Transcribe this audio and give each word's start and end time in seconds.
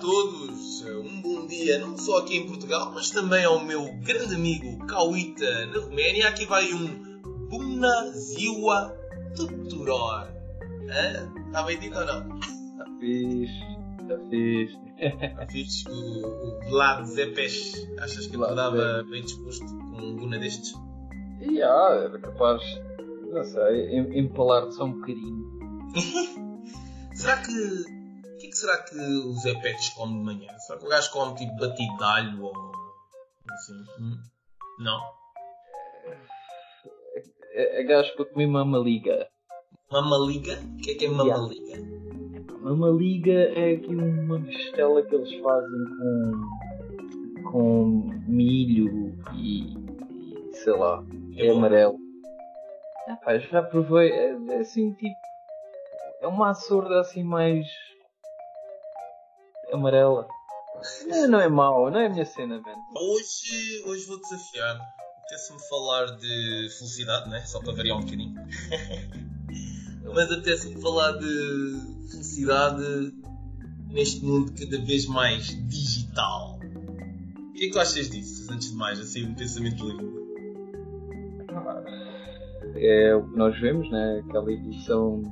todos, 0.00 0.82
um 0.82 1.20
bom 1.20 1.46
dia, 1.46 1.78
não 1.78 1.96
só 1.96 2.18
aqui 2.18 2.38
em 2.38 2.46
Portugal, 2.46 2.90
mas 2.94 3.10
também 3.10 3.44
ao 3.44 3.62
meu 3.62 3.84
grande 4.02 4.34
amigo 4.34 4.86
Cauita 4.86 5.66
na 5.66 5.80
Roménia. 5.80 6.28
Aqui 6.28 6.46
vai 6.46 6.72
um 6.72 7.20
Buna 7.48 8.10
Ziwa 8.12 8.96
Tuturor. 9.36 10.26
Está 11.46 11.62
bem 11.64 11.78
dito 11.78 11.98
ou 11.98 12.06
não? 12.06 12.38
Está 12.38 12.86
fixe, 12.98 13.52
está 14.00 14.18
fixe. 14.30 14.78
Está 14.98 15.46
fixe. 15.46 15.88
O, 15.88 16.26
o 16.26 16.70
Vlad 16.70 17.04
Zepes, 17.04 17.86
achas 17.98 18.26
que 18.26 18.36
ele 18.36 18.44
estava 18.44 19.04
bem 19.04 19.22
disposto 19.22 19.66
com 19.66 20.02
um 20.02 20.16
Buna 20.16 20.38
destes? 20.38 20.72
E 21.42 21.56
yeah, 21.56 22.04
era 22.04 22.18
capaz, 22.18 22.62
não 23.30 23.44
sei, 23.44 23.98
empalar-te 24.18 24.74
só 24.74 24.84
um 24.84 24.92
bocadinho. 24.92 25.60
será 27.14 27.36
que 27.38 27.52
que 27.52 27.99
será 28.60 28.76
que 28.82 28.94
o 28.94 29.32
Zé 29.32 29.54
Pets 29.54 29.88
come 29.90 30.18
de 30.18 30.24
manhã? 30.24 30.58
Será 30.58 30.78
que 30.78 30.84
o 30.84 30.88
gajo 30.88 31.10
come 31.12 31.34
tipo 31.34 31.56
batido 31.56 31.96
de 31.96 32.04
alho 32.04 32.42
ou 32.42 32.72
assim? 33.50 33.84
Hum? 33.98 34.18
Não? 34.78 35.00
É, 37.52 37.80
é 37.80 37.84
gajo 37.84 38.14
para 38.14 38.26
comer 38.26 38.46
mamaliga. 38.46 39.28
Mamaliga? 39.90 40.60
O 40.74 40.76
que 40.76 40.90
é 40.90 40.94
que 40.94 41.06
é 41.06 41.08
mamaliga? 41.08 41.64
Yeah. 41.64 42.00
Mamaliga 42.60 43.32
é 43.32 43.72
aqui 43.72 43.94
uma 43.94 44.38
mistela 44.38 45.02
que 45.02 45.14
eles 45.14 45.42
fazem 45.42 45.84
com, 47.42 47.50
com 47.50 48.10
milho 48.28 49.16
e, 49.34 49.72
e 49.72 50.54
sei 50.54 50.74
lá, 50.74 51.02
é, 51.34 51.46
é 51.46 51.50
amarelo. 51.50 51.98
Ah, 53.08 53.38
já 53.38 53.62
provei, 53.62 54.12
é, 54.12 54.36
é 54.50 54.56
assim 54.58 54.92
tipo. 54.92 55.16
É 56.20 56.28
uma 56.28 56.50
açorda 56.50 57.00
assim 57.00 57.24
mais 57.24 57.66
amarela. 59.72 60.26
É, 61.08 61.26
não 61.26 61.40
é 61.40 61.48
mau, 61.48 61.90
não 61.90 62.00
é 62.00 62.06
a 62.06 62.10
minha 62.10 62.24
cena, 62.24 62.60
mano. 62.60 62.82
Hoje, 62.96 63.82
hoje 63.86 64.06
vou 64.06 64.20
desafiar. 64.20 64.80
Apetece-me 65.18 65.60
falar 65.68 66.06
de 66.16 66.68
felicidade, 66.78 67.28
né? 67.28 67.40
Só 67.46 67.60
para 67.60 67.72
variar 67.74 67.98
um 67.98 68.00
bocadinho. 68.00 68.34
Mas 70.14 70.32
apetece-me 70.32 70.80
falar 70.80 71.12
de 71.12 72.08
felicidade 72.10 73.14
neste 73.90 74.24
mundo 74.24 74.52
cada 74.58 74.84
vez 74.84 75.06
mais 75.06 75.46
digital. 75.68 76.58
O 76.58 77.52
que 77.52 77.64
é 77.64 77.66
que 77.66 77.72
tu 77.72 77.78
achas 77.78 78.10
disso, 78.10 78.50
antes 78.50 78.70
de 78.70 78.76
mais, 78.76 78.98
assim, 78.98 79.26
um 79.26 79.34
pensamento 79.34 79.86
livre? 79.86 80.20
É 82.76 83.14
o 83.14 83.28
que 83.28 83.36
nós 83.36 83.58
vemos, 83.60 83.90
né? 83.90 84.22
Aquela 84.26 84.50
evolução 84.50 85.22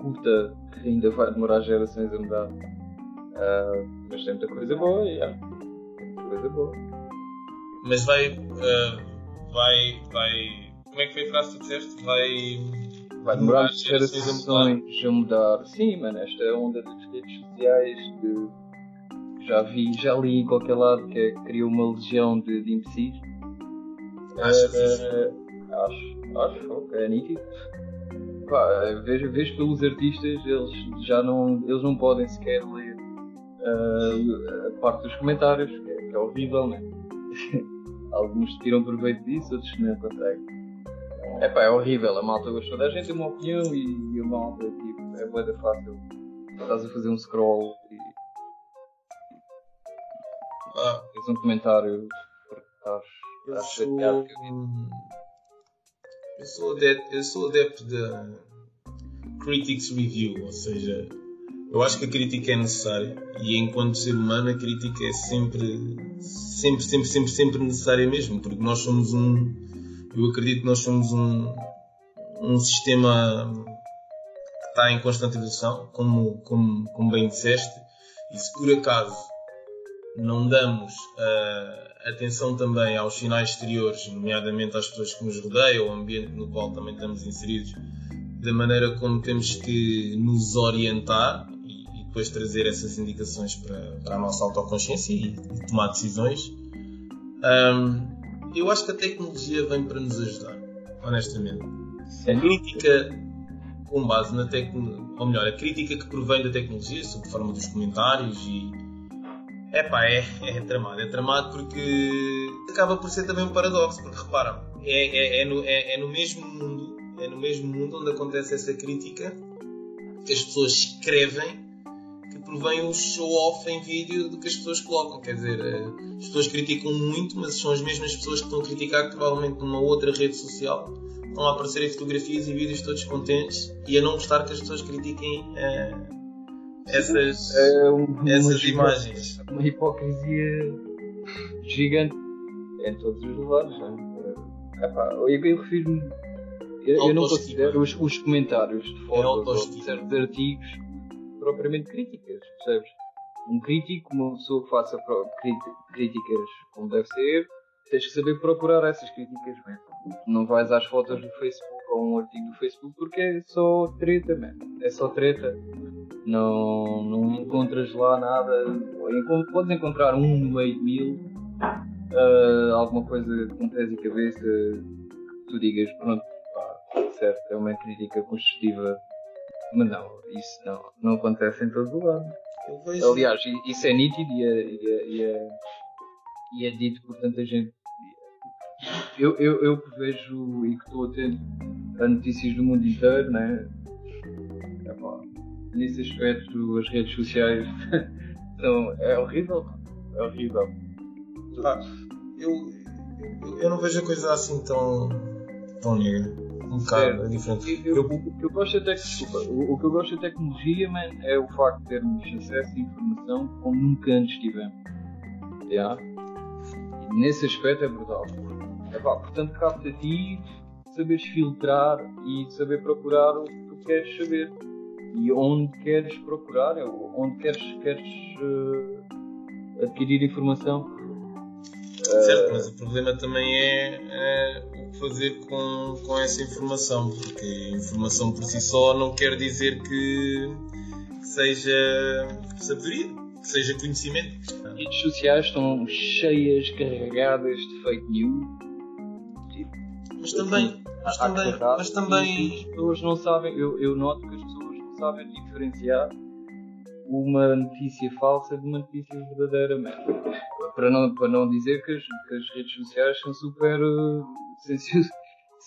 curta 0.00 0.56
que 0.72 0.88
ainda 0.88 1.10
vai 1.10 1.32
demorar 1.32 1.60
gerações 1.60 2.12
a 2.12 2.18
mudar. 2.18 2.48
Uh, 3.32 3.88
mas 4.10 4.24
tem 4.24 4.34
muita 4.34 4.48
coisa 4.48 4.76
boa, 4.76 5.04
yeah. 5.04 5.38
coisa 6.28 6.48
boa. 6.50 6.72
Mas 7.84 8.04
vai, 8.04 8.28
uh, 8.28 9.52
vai, 9.52 10.00
vai. 10.12 10.72
Como 10.84 11.00
é 11.00 11.06
que 11.06 11.12
foi 11.14 11.28
a 11.28 11.30
frase 11.30 11.52
que 11.52 11.58
tu 11.58 11.62
disseste? 11.62 12.04
Vai. 12.04 12.28
Vai 13.24 13.36
demorar 13.36 13.72
gerações 13.72 14.48
a 14.48 15.10
mudar. 15.10 15.64
Sim, 15.66 15.96
mano, 15.98 16.18
esta 16.18 16.56
onda 16.56 16.82
das 16.82 17.04
redes 17.12 17.40
sociais 17.40 17.98
que 18.20 19.46
já 19.46 19.62
vi, 19.62 19.92
já 19.94 20.14
li 20.14 20.40
em 20.40 20.46
qualquer 20.46 20.74
lado 20.74 21.06
que 21.08 21.18
é, 21.18 21.30
criou 21.44 21.68
uma 21.68 21.92
legião 21.92 22.38
de, 22.40 22.62
de 22.62 22.72
imbecis. 22.72 23.14
Achas 24.38 24.74
uh, 24.74 25.42
Acho, 25.72 26.38
acho, 26.38 26.94
é 26.94 27.08
nítido. 27.08 27.40
Pá, 28.48 29.00
vejo, 29.04 29.30
vejo 29.32 29.56
pelos 29.56 29.82
artistas, 29.82 30.44
eles 30.44 31.06
já 31.06 31.22
não, 31.22 31.62
eles 31.66 31.82
não 31.82 31.96
podem 31.96 32.28
sequer 32.28 32.62
ler 32.64 32.91
uh, 33.62 34.68
a 34.68 34.80
parte 34.80 35.02
dos 35.02 35.14
comentários, 35.16 35.70
que 35.70 35.90
é, 35.90 35.96
que 36.08 36.14
é 36.14 36.18
horrível, 36.18 36.66
né? 36.66 36.80
Alguns 38.12 38.52
tiram 38.58 38.84
proveito 38.84 39.24
disso, 39.24 39.54
outros 39.54 39.78
não 39.78 39.96
conseguem. 39.96 40.46
É 41.40 41.48
pá, 41.48 41.62
é 41.62 41.70
horrível, 41.70 42.16
a 42.18 42.22
malta 42.22 42.50
gostou 42.50 42.76
da 42.76 42.90
gente, 42.90 43.06
tem 43.06 43.16
uma 43.16 43.28
opinião 43.28 43.74
e, 43.74 44.16
e 44.16 44.20
a 44.20 44.24
malta 44.24 44.64
tipo, 44.64 45.16
é 45.18 45.26
boa 45.26 45.58
fácil. 45.58 45.98
Estás 46.60 46.84
a 46.84 46.88
fazer 46.90 47.08
um 47.08 47.16
scroll 47.16 47.74
e. 47.90 47.96
Ah. 50.76 51.02
Fez 51.12 51.28
um 51.28 51.34
comentário 51.34 52.08
porque 52.48 52.64
estás, 52.76 53.02
estás 53.46 53.66
chateado 53.72 54.24
que 54.24 54.34
eu 56.38 56.46
sou 56.46 56.76
adepto, 56.76 57.14
eu 57.14 57.22
sou 57.22 57.48
adepto 57.48 57.84
da 57.84 58.26
Critics 59.44 59.90
Review, 59.90 60.44
ou 60.44 60.52
seja, 60.52 61.08
eu 61.72 61.82
acho 61.82 61.98
que 61.98 62.04
a 62.04 62.08
crítica 62.08 62.52
é 62.52 62.56
necessária 62.56 63.16
e 63.40 63.56
enquanto 63.56 63.96
ser 63.96 64.14
humano 64.14 64.50
a 64.50 64.54
crítica 64.54 65.04
é 65.04 65.12
sempre, 65.12 65.96
sempre, 66.20 66.84
sempre, 66.84 67.08
sempre, 67.08 67.30
sempre 67.30 67.58
necessária 67.58 68.06
mesmo, 68.06 68.40
porque 68.40 68.62
nós 68.62 68.80
somos 68.80 69.14
um, 69.14 69.54
eu 70.14 70.26
acredito 70.26 70.60
que 70.60 70.66
nós 70.66 70.80
somos 70.80 71.10
um, 71.12 71.54
um 72.42 72.58
sistema 72.58 73.50
que 73.64 74.68
está 74.68 74.92
em 74.92 75.00
constante 75.00 75.36
evolução, 75.36 75.88
como, 75.94 76.42
como, 76.42 76.84
como 76.92 77.10
bem 77.10 77.28
disseste, 77.28 77.80
e 78.30 78.38
se 78.38 78.52
por 78.52 78.70
acaso 78.74 79.16
não 80.18 80.46
damos 80.46 80.92
uh, 80.92 82.08
atenção 82.10 82.54
também 82.54 82.98
aos 82.98 83.14
sinais 83.14 83.50
exteriores, 83.50 84.08
nomeadamente 84.08 84.76
às 84.76 84.88
pessoas 84.88 85.14
que 85.14 85.24
nos 85.24 85.40
rodeiam, 85.40 85.88
ao 85.88 85.94
ambiente 85.94 86.32
no 86.32 86.50
qual 86.50 86.70
também 86.72 86.92
estamos 86.92 87.26
inseridos, 87.26 87.72
da 88.42 88.52
maneira 88.52 88.98
como 88.98 89.22
temos 89.22 89.54
que 89.54 90.16
nos 90.16 90.54
orientar 90.56 91.48
depois 92.12 92.28
trazer 92.28 92.66
essas 92.66 92.98
indicações 92.98 93.54
para, 93.54 93.80
para 94.04 94.16
a 94.16 94.18
nossa 94.18 94.44
autoconsciência 94.44 95.14
e, 95.14 95.28
e 95.28 95.66
tomar 95.66 95.88
decisões. 95.88 96.52
Um, 97.42 98.52
eu 98.54 98.70
acho 98.70 98.84
que 98.84 98.90
a 98.90 98.94
tecnologia 98.94 99.66
vem 99.66 99.84
para 99.84 99.98
nos 99.98 100.20
ajudar, 100.20 100.58
honestamente. 101.02 101.64
A 102.28 102.38
crítica 102.38 103.18
com 103.86 104.06
base 104.06 104.34
na 104.34 104.46
tecnologia, 104.46 105.02
ou 105.18 105.26
melhor, 105.26 105.46
a 105.46 105.52
crítica 105.52 105.96
que 105.96 106.06
provém 106.06 106.42
da 106.42 106.50
tecnologia, 106.50 107.02
sob 107.02 107.26
forma 107.30 107.50
dos 107.50 107.66
comentários 107.68 108.38
e. 108.46 108.70
Epá, 109.72 110.04
é, 110.04 110.22
é 110.42 110.60
tramado. 110.60 111.00
É 111.00 111.06
tramado 111.06 111.56
porque 111.56 112.46
acaba 112.68 112.98
por 112.98 113.08
ser 113.08 113.26
também 113.26 113.44
um 113.44 113.54
paradoxo, 113.54 114.02
porque 114.02 114.18
repara, 114.18 114.62
é, 114.82 115.38
é, 115.38 115.42
é, 115.42 115.44
no, 115.46 115.64
é, 115.64 115.94
é 115.94 115.96
no 115.96 116.08
mesmo 116.08 116.46
mundo, 116.46 116.94
é 117.18 117.26
no 117.26 117.38
mesmo 117.38 117.72
mundo 117.72 118.00
onde 118.00 118.10
acontece 118.10 118.54
essa 118.54 118.74
crítica 118.74 119.34
que 120.26 120.32
as 120.34 120.42
pessoas 120.42 120.72
escrevem 120.74 121.71
provém 122.44 122.86
o 122.86 122.92
show-off 122.92 123.68
em 123.68 123.80
vídeo 123.80 124.28
do 124.28 124.38
que 124.38 124.48
as 124.48 124.56
pessoas 124.56 124.80
colocam. 124.80 125.20
Quer 125.20 125.34
dizer, 125.34 125.60
eh, 125.60 125.84
as 126.18 126.26
pessoas 126.26 126.48
criticam 126.48 126.92
muito, 126.92 127.38
mas 127.38 127.54
são 127.54 127.72
as 127.72 127.80
mesmas 127.80 128.14
pessoas 128.16 128.40
que 128.40 128.46
estão 128.46 128.60
a 128.60 128.64
criticar 128.64 129.10
que 129.10 129.16
provavelmente 129.16 129.58
numa 129.58 129.80
outra 129.80 130.12
rede 130.12 130.36
social 130.36 130.92
estão 131.26 131.46
a 131.46 131.52
aparecer 131.52 131.82
em 131.82 131.90
fotografias 131.90 132.46
e 132.46 132.52
vídeos 132.52 132.82
todos 132.82 133.04
contentes 133.04 133.74
e 133.88 133.96
a 133.96 134.02
não 134.02 134.12
gostar 134.12 134.44
que 134.44 134.52
as 134.52 134.60
pessoas 134.60 134.82
critiquem 134.82 135.40
uh, 135.40 136.22
essas, 136.86 137.54
é 137.54 137.90
uma, 137.90 138.30
essas 138.30 138.62
imagens. 138.64 139.40
Uma 139.50 139.66
hipocrisia 139.66 140.74
gigante 141.62 142.14
em 142.84 142.94
todos 142.96 143.22
os 143.22 143.36
lugares. 143.36 143.72
É? 143.72 144.86
Epá, 144.86 145.12
eu, 145.14 145.28
eu 145.28 145.62
refiro-me. 145.62 146.02
Eu, 146.84 147.08
eu, 147.08 147.14
não 147.14 147.28
considero 147.28 147.80
os, 147.80 147.96
os 147.98 148.18
comentários 148.18 148.84
de 148.84 149.06
fotos 149.06 149.86
é 149.86 149.92
artigos 149.92 150.66
propriamente 151.42 151.90
críticas, 151.90 152.40
percebes? 152.58 152.88
Um 153.48 153.58
crítico, 153.60 154.14
uma 154.14 154.34
pessoa 154.34 154.62
que 154.62 154.70
faça 154.70 154.96
críticas 155.92 156.48
como 156.72 156.88
deve 156.88 157.08
ser, 157.08 157.48
tens 157.90 158.06
que 158.06 158.12
saber 158.12 158.40
procurar 158.40 158.88
essas 158.88 159.10
críticas, 159.10 159.56
man. 159.66 159.78
Não 160.26 160.46
vais 160.46 160.70
às 160.70 160.84
fotos 160.86 161.20
do 161.20 161.28
Facebook 161.40 161.82
ou 161.90 162.06
um 162.06 162.18
artigo 162.18 162.46
do 162.50 162.56
Facebook 162.56 162.94
porque 162.96 163.20
é 163.20 163.42
só 163.46 163.88
treta, 163.98 164.36
man. 164.36 164.54
É 164.80 164.90
só 164.90 165.08
treta. 165.08 165.58
Não, 166.24 167.02
não 167.02 167.34
encontras 167.40 167.92
lá 167.92 168.18
nada. 168.18 168.64
Podes 169.52 169.70
encontrar 169.70 170.14
um 170.14 170.38
no 170.38 170.50
meio 170.52 170.74
de 170.74 170.80
mil, 170.80 171.20
uh, 172.12 172.74
alguma 172.74 173.04
coisa 173.04 173.48
com 173.56 173.68
pés 173.68 173.90
e 173.90 173.96
cabeça 173.96 174.40
que 174.40 175.44
tu 175.48 175.58
digas, 175.58 175.92
pronto, 175.94 176.22
pá, 176.54 177.10
certo, 177.18 177.50
é 177.50 177.56
uma 177.56 177.74
crítica 177.74 178.22
construtiva 178.22 178.96
mas 179.74 179.90
não, 179.90 180.06
isso 180.30 180.60
não, 180.64 180.82
não 181.02 181.14
acontece 181.14 181.64
em 181.64 181.70
todo 181.70 181.96
o 181.96 182.04
lado. 182.04 182.24
Aliás, 183.10 183.40
isso 183.66 183.86
é 183.86 183.92
nítido 183.92 184.32
e 184.32 184.44
é, 184.44 184.64
e 184.64 184.86
é, 184.86 185.08
e 185.08 185.22
é, 185.22 185.48
e 186.58 186.66
é 186.66 186.70
dito 186.70 187.02
por 187.02 187.16
tanta 187.20 187.44
gente. 187.44 187.72
Eu, 189.18 189.36
eu, 189.38 189.62
eu 189.62 189.80
que 189.80 189.98
vejo 189.98 190.66
e 190.66 190.76
que 190.76 190.84
estou 190.84 191.04
atento 191.04 191.38
a 192.00 192.08
notícias 192.08 192.54
do 192.54 192.64
mundo 192.64 192.86
inteiro, 192.86 193.30
né? 193.30 193.68
É, 194.86 194.92
pá, 194.94 195.20
nesse 195.74 196.00
aspecto, 196.00 196.78
as 196.78 196.88
redes 196.88 197.14
sociais 197.14 197.66
são, 198.60 198.92
é 199.00 199.18
horrível. 199.18 199.66
É 200.14 200.22
horrível. 200.22 200.68
Ah, 201.64 201.80
eu, 202.38 202.50
eu, 203.42 203.58
eu 203.58 203.70
não 203.70 203.78
vejo 203.78 204.00
a 204.00 204.04
coisa 204.04 204.32
assim 204.32 204.62
tão, 204.64 205.08
tão 205.80 205.96
negra. 205.96 206.51
Um 206.72 206.78
bocado 206.78 207.24
é, 207.24 207.28
diferente. 207.28 207.82
Eu, 207.84 207.96
eu, 207.96 208.02
o, 208.04 208.38
que 208.38 208.44
eu 208.44 208.50
gosto 208.50 208.80
da 208.80 208.94
desculpa, 208.94 209.38
o, 209.50 209.72
o, 209.72 209.78
que 209.78 209.84
eu 209.84 209.90
gosto 209.90 210.16
da 210.16 210.22
tecnologia, 210.22 210.90
man, 210.90 211.10
é 211.22 211.38
o 211.38 211.46
facto 211.48 211.80
de 211.80 211.88
termos 211.88 212.22
acesso 212.26 212.72
a 212.74 212.80
informação 212.80 213.48
como 213.62 213.76
nunca 213.80 214.12
antes 214.12 214.38
tivemos. 214.40 214.74
Yeah? 215.68 215.96
E 216.02 217.20
nesse 217.20 217.46
aspecto 217.46 217.84
é 217.84 217.88
brutal. 217.88 218.24
É, 218.92 218.98
pá, 218.98 219.16
portanto, 219.16 219.52
cabe 219.58 219.90
a 219.90 219.92
ti 219.92 220.40
saberes 220.90 221.22
filtrar 221.24 221.98
e 222.26 222.50
saber 222.50 222.82
procurar 222.82 223.38
o 223.38 223.44
que 223.44 223.66
tu 223.68 223.76
queres 223.84 224.16
saber 224.16 224.52
e 225.14 225.30
onde 225.30 225.76
queres 225.78 226.16
procurar, 226.18 226.76
onde 227.14 227.36
queres, 227.38 227.62
queres 227.82 228.06
uh, 228.40 229.84
adquirir 229.84 230.22
informação. 230.22 230.90
Certo, 232.02 232.48
uh, 232.48 232.52
mas 232.52 232.68
o 232.68 232.76
problema 232.76 233.16
também 233.16 233.54
é, 233.54 234.00
é, 234.10 234.62
fazer 234.98 235.38
com, 235.46 236.00
com 236.06 236.18
essa 236.18 236.42
informação, 236.42 237.10
porque 237.10 237.70
informação 237.70 238.32
por 238.32 238.44
si 238.44 238.60
só 238.60 238.94
não 238.94 239.14
quer 239.14 239.36
dizer 239.36 239.82
que, 239.82 240.48
que 241.20 241.26
seja 241.26 242.28
sabedoria, 242.58 243.08
que 243.40 243.48
seja 243.48 243.78
conhecimento. 243.78 244.54
As 244.64 244.76
redes 244.76 245.00
sociais 245.00 245.46
estão 245.46 245.86
cheias, 245.86 246.70
carregadas 246.70 247.58
de 247.58 247.82
fake 247.82 248.10
news. 248.10 248.46
Mas 250.20 250.32
também, 250.32 250.82
mas 251.04 251.16
também, 251.16 251.58
mas 251.58 251.90
também... 251.90 252.54
As 252.54 252.64
pessoas 252.64 253.02
não 253.02 253.16
sabem, 253.16 253.58
eu, 253.58 253.78
eu 253.80 253.96
noto 253.96 254.20
que 254.20 254.34
as 254.34 254.42
pessoas 254.42 254.78
não 254.78 254.96
sabem 254.96 255.28
diferenciar 255.28 256.10
uma 257.06 257.56
notícia 257.56 258.10
falsa 258.20 258.56
de 258.56 258.66
uma 258.66 258.78
notícia 258.78 259.18
verdadeira 259.18 259.76
mesmo. 259.76 260.22
Para 260.74 260.90
não, 260.90 261.14
para 261.14 261.28
não 261.28 261.48
dizer 261.48 261.84
que 261.84 261.92
as, 261.92 262.02
que 262.02 262.34
as 262.34 262.54
redes 262.54 262.74
sociais 262.74 263.20
são 263.20 263.34
super 263.34 263.82
uh, 263.82 264.26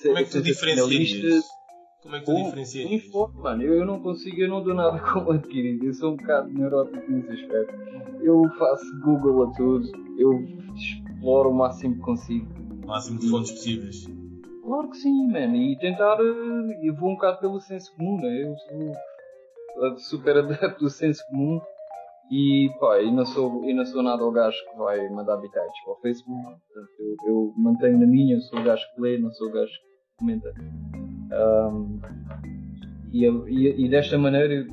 Como 0.03 0.17
é 0.17 0.23
que 0.23 0.31
tu 0.31 0.41
diferencias 0.41 1.45
Como 2.01 2.15
é 2.15 2.19
que 2.19 2.25
tu 2.25 2.35
diferencias 2.35 2.91
Informe, 2.91 3.41
mano, 3.41 3.63
eu, 3.63 3.73
eu 3.75 3.85
não 3.85 3.99
consigo, 4.01 4.41
eu 4.41 4.49
não 4.49 4.63
dou 4.63 4.73
nada 4.73 4.99
como 5.11 5.31
adquirido, 5.31 5.85
eu 5.85 5.93
sou 5.93 6.13
um 6.13 6.15
bocado 6.15 6.49
neurótico 6.51 7.11
nesse 7.11 7.31
aspecto. 7.31 7.75
Eu 8.21 8.41
faço 8.57 8.85
Google 9.01 9.43
a 9.43 9.51
tudo, 9.53 9.87
eu 10.17 10.33
exploro 10.75 11.49
o 11.49 11.53
máximo 11.53 11.95
que 11.95 12.01
consigo. 12.01 12.47
O 12.83 12.87
máximo 12.87 13.19
de 13.19 13.29
fontes 13.29 13.51
possíveis. 13.51 14.05
Claro 14.65 14.89
que 14.89 14.97
sim, 14.97 15.27
mano. 15.27 15.55
E 15.55 15.77
tentar. 15.77 16.17
Eh, 16.19 16.87
eu 16.87 16.95
vou 16.95 17.09
um 17.09 17.13
bocado 17.13 17.39
pelo 17.39 17.59
senso 17.59 17.95
comum, 17.95 18.17
né? 18.17 18.43
Eu 18.43 18.55
sou 18.57 19.99
super 19.99 20.37
adepto 20.37 20.85
do 20.85 20.89
senso 20.89 21.23
comum. 21.27 21.61
E 22.31 22.69
pá, 22.79 23.01
e 23.01 23.11
não 23.11 23.25
sou, 23.25 23.63
e 23.65 23.73
não 23.73 23.85
sou 23.85 24.01
nada 24.01 24.25
o 24.25 24.31
gajo 24.31 24.57
que 24.71 24.77
vai 24.77 25.09
mandar 25.09 25.35
habitats 25.35 25.79
para 25.83 25.93
o 25.93 25.97
Facebook. 25.97 26.57
Eu, 26.99 27.15
eu 27.27 27.53
mantenho 27.57 27.99
na 27.99 28.07
minha, 28.07 28.35
eu 28.35 28.41
sou 28.41 28.59
o 28.59 28.63
gajo 28.63 28.83
que 28.95 29.01
lê, 29.01 29.17
não 29.17 29.31
sou 29.31 29.49
o 29.49 29.51
gajo 29.51 29.71
que 29.71 30.17
comenta. 30.17 30.53
Um, 31.31 31.99
e, 33.11 33.25
e, 33.25 33.85
e, 33.85 33.89
desta 33.89 34.17
maneira 34.17 34.67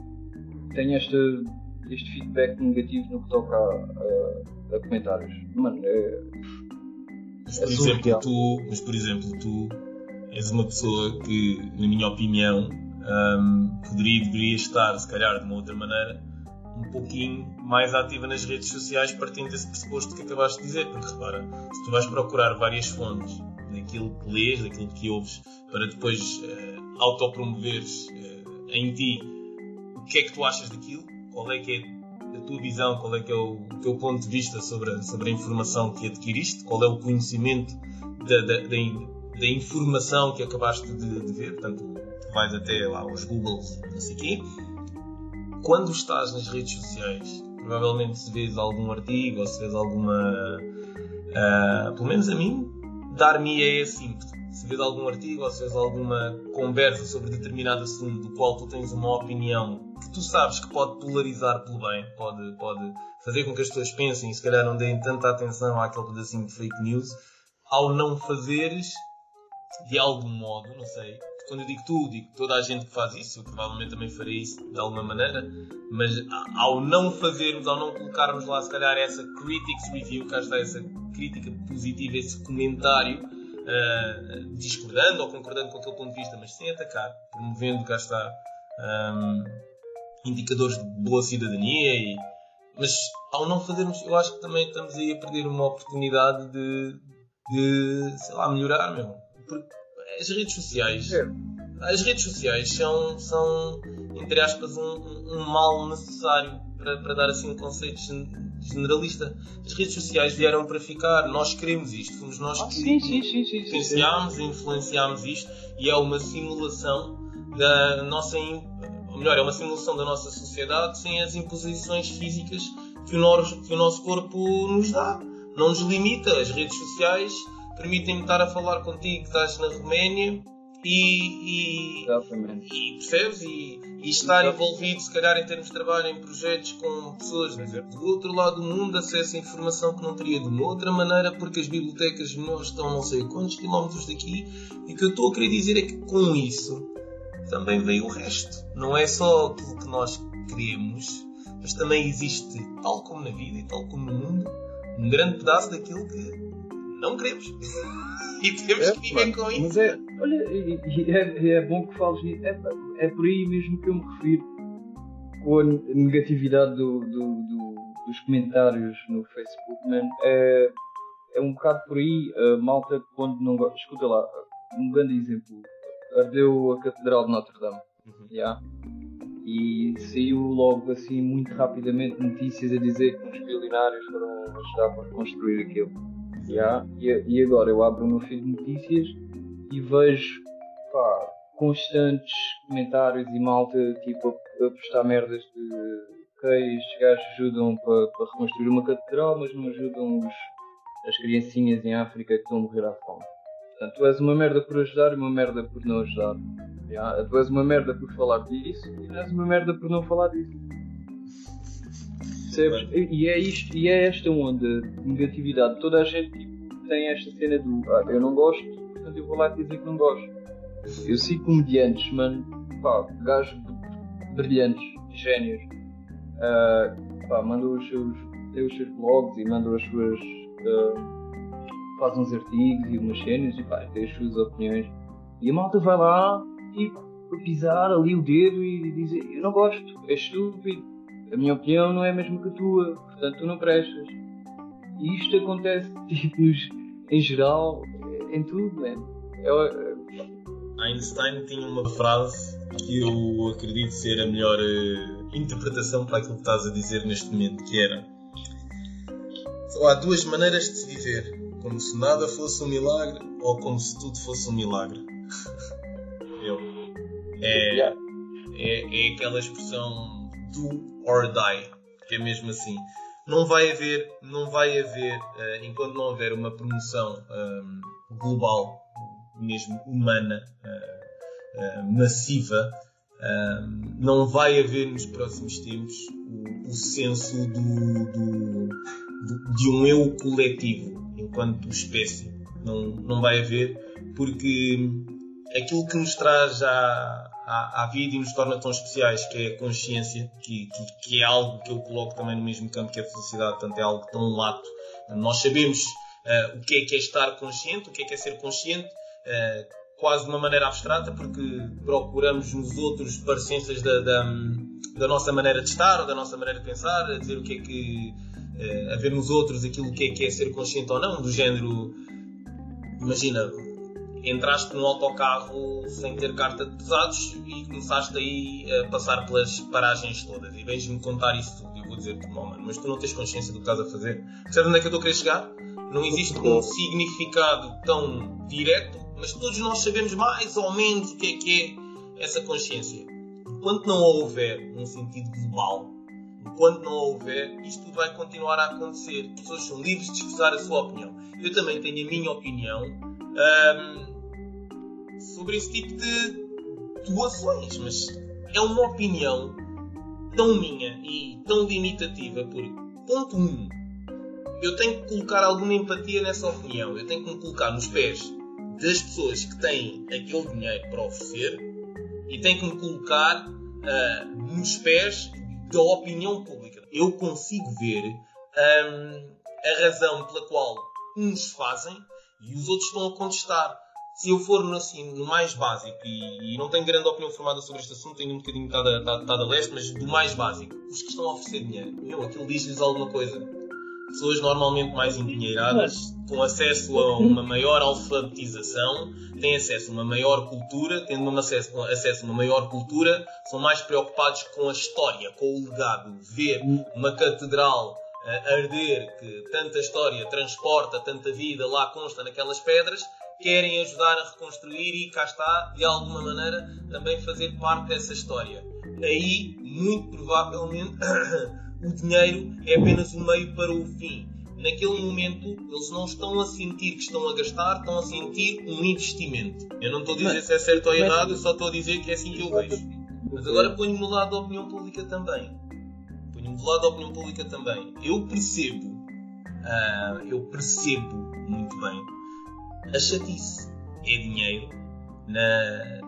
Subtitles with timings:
[0.74, 1.16] tenho este,
[1.90, 5.32] este feedback negativo no que toca a, a, a comentários.
[5.54, 6.22] Mano, é,
[7.44, 9.68] mas por, exemplo, tu, mas por exemplo, tu
[10.30, 15.56] és uma pessoa que, na minha opinião, um, poderia deveria estar, se calhar, de uma
[15.56, 16.22] outra maneira,
[16.76, 20.86] um pouquinho mais ativa nas redes sociais, partindo desse pressuposto que acabaste de dizer.
[20.90, 21.42] Porque repara,
[21.72, 23.40] se tu vais procurar várias fontes
[23.72, 29.20] daquilo que lês, daquilo que ouves, para depois uh, autopromoveres uh, em ti
[29.96, 32.02] o que é que tu achas daquilo, qual é que é
[32.46, 35.32] tua visão, qual é que é o, teu ponto de vista sobre a, sobre a
[35.32, 37.74] informação que adquiriste, qual é o conhecimento
[38.26, 41.94] da, da, da, da informação que acabaste de, de, ver, portanto,
[42.32, 44.42] vais até lá aos Googles, não sei o quê.
[45.62, 50.58] Quando estás nas redes sociais, provavelmente se vês algum artigo ou se vês alguma.
[50.58, 52.68] Uh, pelo menos a mim,
[53.16, 54.16] dar-me é esse.
[54.50, 58.66] Se vês algum artigo ou se vês alguma conversa sobre determinado assunto do qual tu
[58.66, 62.92] tens uma opinião que tu sabes que pode polarizar pelo bem, pode, pode
[63.24, 66.46] fazer com que as pessoas pensem e se calhar não deem tanta atenção àquele pedacinho
[66.46, 67.08] de fake news,
[67.70, 68.92] ao não fazeres,
[69.88, 71.18] de algum modo, não sei,
[71.48, 74.38] quando eu digo tu, digo toda a gente que faz isso, eu provavelmente também farei
[74.38, 75.44] isso de alguma maneira,
[75.90, 76.12] mas
[76.56, 80.82] ao não fazermos, ao não colocarmos lá se calhar essa critics review, cá está essa
[81.14, 86.70] crítica positiva, esse comentário, uh, discordando ou concordando com teu ponto de vista, mas sem
[86.70, 88.32] atacar, promovendo, cá está,
[89.14, 89.44] um,
[90.24, 92.16] indicadores de boa cidadania e,
[92.78, 92.94] mas
[93.32, 96.96] ao não fazermos, eu acho que também estamos aí a perder uma oportunidade de,
[97.50, 99.14] de sei lá, melhorar, meu.
[99.46, 99.81] Porque
[100.30, 101.28] as redes sociais, é.
[101.80, 103.80] as redes sociais são, são
[104.16, 108.00] entre aspas, um, um mal necessário para, para dar assim um conceito
[108.60, 109.36] generalista.
[109.64, 113.22] As redes sociais vieram para ficar, nós queremos isto, fomos nós ah, que sim, sim,
[113.22, 119.52] sim, sim, influenciámos influenciámos isto e é uma simulação da nossa ou melhor, é uma
[119.52, 122.62] simulação da nossa sociedade sem as imposições físicas
[123.08, 125.20] que o, nosso, que o nosso corpo nos dá.
[125.54, 126.34] Não nos limita.
[126.40, 127.32] As redes sociais
[127.76, 130.42] permitem-me estar a falar contigo que estás na Roménia
[130.84, 133.42] e, e, e percebes?
[133.42, 138.04] E, e estar envolvido, se calhar, em termos de trabalho, em projetos com pessoas do
[138.04, 141.60] outro lado do mundo, acesso a informação que não teria de uma outra maneira, porque
[141.60, 144.44] as bibliotecas melhores estão não sei quantos quilómetros daqui.
[144.88, 146.90] E o que eu estou a querer dizer é que com isso
[147.48, 148.66] também veio o resto.
[148.74, 151.24] Não é só aquilo que nós queremos,
[151.60, 154.50] mas também existe, tal como na vida e tal como no mundo,
[154.98, 156.42] um grande pedaço daquilo que
[157.02, 157.44] não queremos.
[158.42, 159.62] e temos é, que viver com isso.
[159.62, 160.44] Mas é, olha,
[161.08, 162.46] é, é bom que fales nisso.
[162.46, 162.60] É,
[162.98, 164.44] é por aí mesmo que eu me refiro
[165.42, 167.74] com a negatividade do, do, do,
[168.06, 170.08] dos comentários no Facebook, man.
[170.22, 170.72] É,
[171.34, 173.76] é um bocado por aí, a malta quando não gosta.
[173.76, 174.24] Escuta lá,
[174.78, 175.60] um grande exemplo
[176.16, 177.80] ardeu a Catedral de Notre Dame.
[178.06, 178.26] Uhum.
[178.30, 178.62] Yeah.
[179.44, 185.02] E saiu logo assim muito rapidamente notícias a dizer que os bilionários foram ajudar para
[185.04, 186.21] reconstruir aquilo.
[186.48, 186.86] Yeah.
[186.98, 189.06] E, e agora eu abro o meu feed de notícias
[189.72, 190.42] e vejo
[190.92, 192.32] pá, constantes
[192.68, 198.26] comentários e malta tipo a, a postar merdas de ok, estes gajos ajudam para, para
[198.32, 200.34] reconstruir uma catedral, mas não ajudam os,
[201.06, 203.24] as criancinhas em África que estão a morrer à fome.
[203.70, 206.36] Portanto, tu és uma merda por ajudar e uma merda por não ajudar.
[206.88, 207.24] Yeah?
[207.24, 210.28] Tu és uma merda por falar disso e tu és uma merda por não falar
[210.28, 210.71] disso.
[212.54, 212.88] Percebes?
[213.10, 215.80] E é, isto, e é esta onda de negatividade.
[215.80, 219.36] Toda a gente tipo, tem esta cena do ah, eu não gosto, portanto eu vou
[219.36, 220.30] lá dizer que não gosto.
[221.06, 222.44] Eu sigo comediantes, mano,
[222.82, 223.58] pá, gajos
[224.34, 224.82] brilhantes,
[225.12, 225.62] génios.
[226.36, 228.16] Uh, pá, mandam os seus,
[228.52, 230.20] tem os seus blogs e mandam as suas.
[230.20, 231.12] Uh,
[231.98, 234.86] faz uns artigos e umas cenas e pá, tem as suas opiniões.
[235.40, 236.44] E a malta vai lá
[236.76, 236.92] e
[237.44, 240.91] pisar ali o dedo e dizer eu não gosto, é estúpido,
[241.32, 244.08] a minha opinião não é a mesma que a tua, portanto tu não prestas.
[245.00, 246.42] E isto acontece tipo,
[247.10, 247.82] em geral,
[248.30, 248.96] em tudo, né?
[249.42, 249.92] Eu,
[250.78, 256.40] Einstein tinha uma frase que eu acredito ser a melhor uh, interpretação para aquilo que
[256.40, 258.04] estás a dizer neste momento, que era
[259.68, 263.78] só há duas maneiras de se viver, como se nada fosse um milagre ou como
[263.78, 265.00] se tudo fosse um milagre.
[266.44, 266.58] eu.
[267.40, 267.94] É,
[268.54, 271.70] é, é aquela expressão do or die,
[272.08, 272.76] que é mesmo assim.
[273.26, 277.80] Não vai haver, não vai haver, uh, enquanto não houver uma promoção um,
[278.16, 278.80] global,
[279.40, 282.70] mesmo humana, uh, uh, massiva,
[284.00, 285.94] não vai haver nos próximos tempos
[286.28, 292.32] o, o senso do, do, do, de um eu coletivo enquanto espécie.
[292.64, 293.78] Não, não vai haver,
[294.16, 294.90] porque
[295.56, 299.58] aquilo que nos traz à, à, vida e nos torna tão especiais, que é a
[299.58, 303.04] consciência, que, que, que, é algo que eu coloco também no mesmo campo que a
[303.04, 304.68] felicidade, portanto é algo tão lato.
[305.10, 308.16] Nós sabemos uh, o que é que é estar consciente, o que é que é
[308.16, 311.42] ser consciente, uh, quase de uma maneira abstrata, porque
[311.84, 314.22] procuramos nos outros parecenças da, da,
[314.96, 317.58] da, nossa maneira de estar ou da nossa maneira de pensar, a dizer o que
[317.58, 318.14] é que.
[318.52, 321.30] Uh, a ver nos outros aquilo que é que é ser consciente ou não, do
[321.30, 321.94] género.
[323.00, 323.50] Imagina,
[324.22, 330.24] entraste no autocarro sem ter carta de pesados e começaste aí a passar pelas paragens
[330.24, 331.78] todas e vens-me contar isso tudo.
[331.78, 334.24] Eu vou dizer-te, mano, mas tu não tens consciência do que estás a fazer.
[334.44, 335.50] Percebes onde é que eu estou a querer chegar?
[335.92, 341.34] Não existe um significado tão direto, mas todos nós sabemos mais ou menos o que
[341.34, 341.78] é que
[342.18, 343.04] é essa consciência.
[343.46, 345.90] Enquanto não houver um sentido global,
[346.40, 349.30] enquanto não houver, isto tudo vai continuar a acontecer.
[349.34, 351.14] As pessoas são livres de expressar a sua opinião.
[351.40, 352.82] Eu também tenho a minha opinião.
[352.82, 354.11] Um,
[355.34, 358.06] sobre esse tipo de doações, mas
[358.54, 359.56] é uma opinião
[360.36, 362.62] tão minha e tão limitativa por
[363.06, 363.40] ponto 1.
[363.40, 363.68] Um,
[364.62, 366.96] eu tenho que colocar alguma empatia nessa opinião.
[366.96, 368.32] Eu tenho que me colocar nos pés
[368.80, 371.58] das pessoas que têm aquele dinheiro para oferecer
[372.28, 375.30] e tenho que me colocar uh, nos pés
[375.72, 376.80] da opinião pública.
[376.92, 379.32] Eu consigo ver um,
[379.64, 380.76] a razão pela qual
[381.16, 381.96] uns fazem
[382.40, 383.81] e os outros estão a contestar
[384.22, 387.60] se eu for no, assim, no mais básico, e, e, não tenho grande opinião formada
[387.60, 391.02] sobre este assunto, tenho um bocadinho estado a, a leste, mas do mais básico, os
[391.02, 393.44] que estão a oferecer dinheiro, meu, aquilo diz-lhes alguma coisa.
[394.06, 400.48] Pessoas normalmente mais endinheiradas, com acesso a uma maior alfabetização, têm acesso a uma maior
[400.48, 405.32] cultura, tendo um acesso, acesso a uma maior cultura, são mais preocupados com a história,
[405.32, 406.16] com o legado.
[406.20, 406.60] Ver
[406.94, 413.02] uma catedral a arder, que tanta história transporta, tanta vida lá consta naquelas pedras,
[413.42, 418.64] querem ajudar a reconstruir e cá está, de alguma maneira, também fazer parte dessa história.
[419.02, 420.96] Aí, muito provavelmente,
[421.82, 424.28] o dinheiro é apenas um meio para o fim.
[424.56, 428.84] Naquele momento, eles não estão a sentir que estão a gastar, estão a sentir um
[428.84, 429.66] investimento.
[429.80, 431.70] Eu não estou a dizer mas, se é certo ou errado, eu só estou a
[431.72, 432.80] dizer que é assim que eu vejo.
[433.32, 435.50] Mas agora ponho-me no lado da opinião pública também.
[436.32, 437.92] Ponho-me do lado da opinião pública também.
[438.04, 441.12] Eu percebo, uh, eu percebo
[441.48, 442.21] muito bem
[442.88, 443.70] a chatice
[444.04, 444.68] é dinheiro
[445.28, 446.00] na,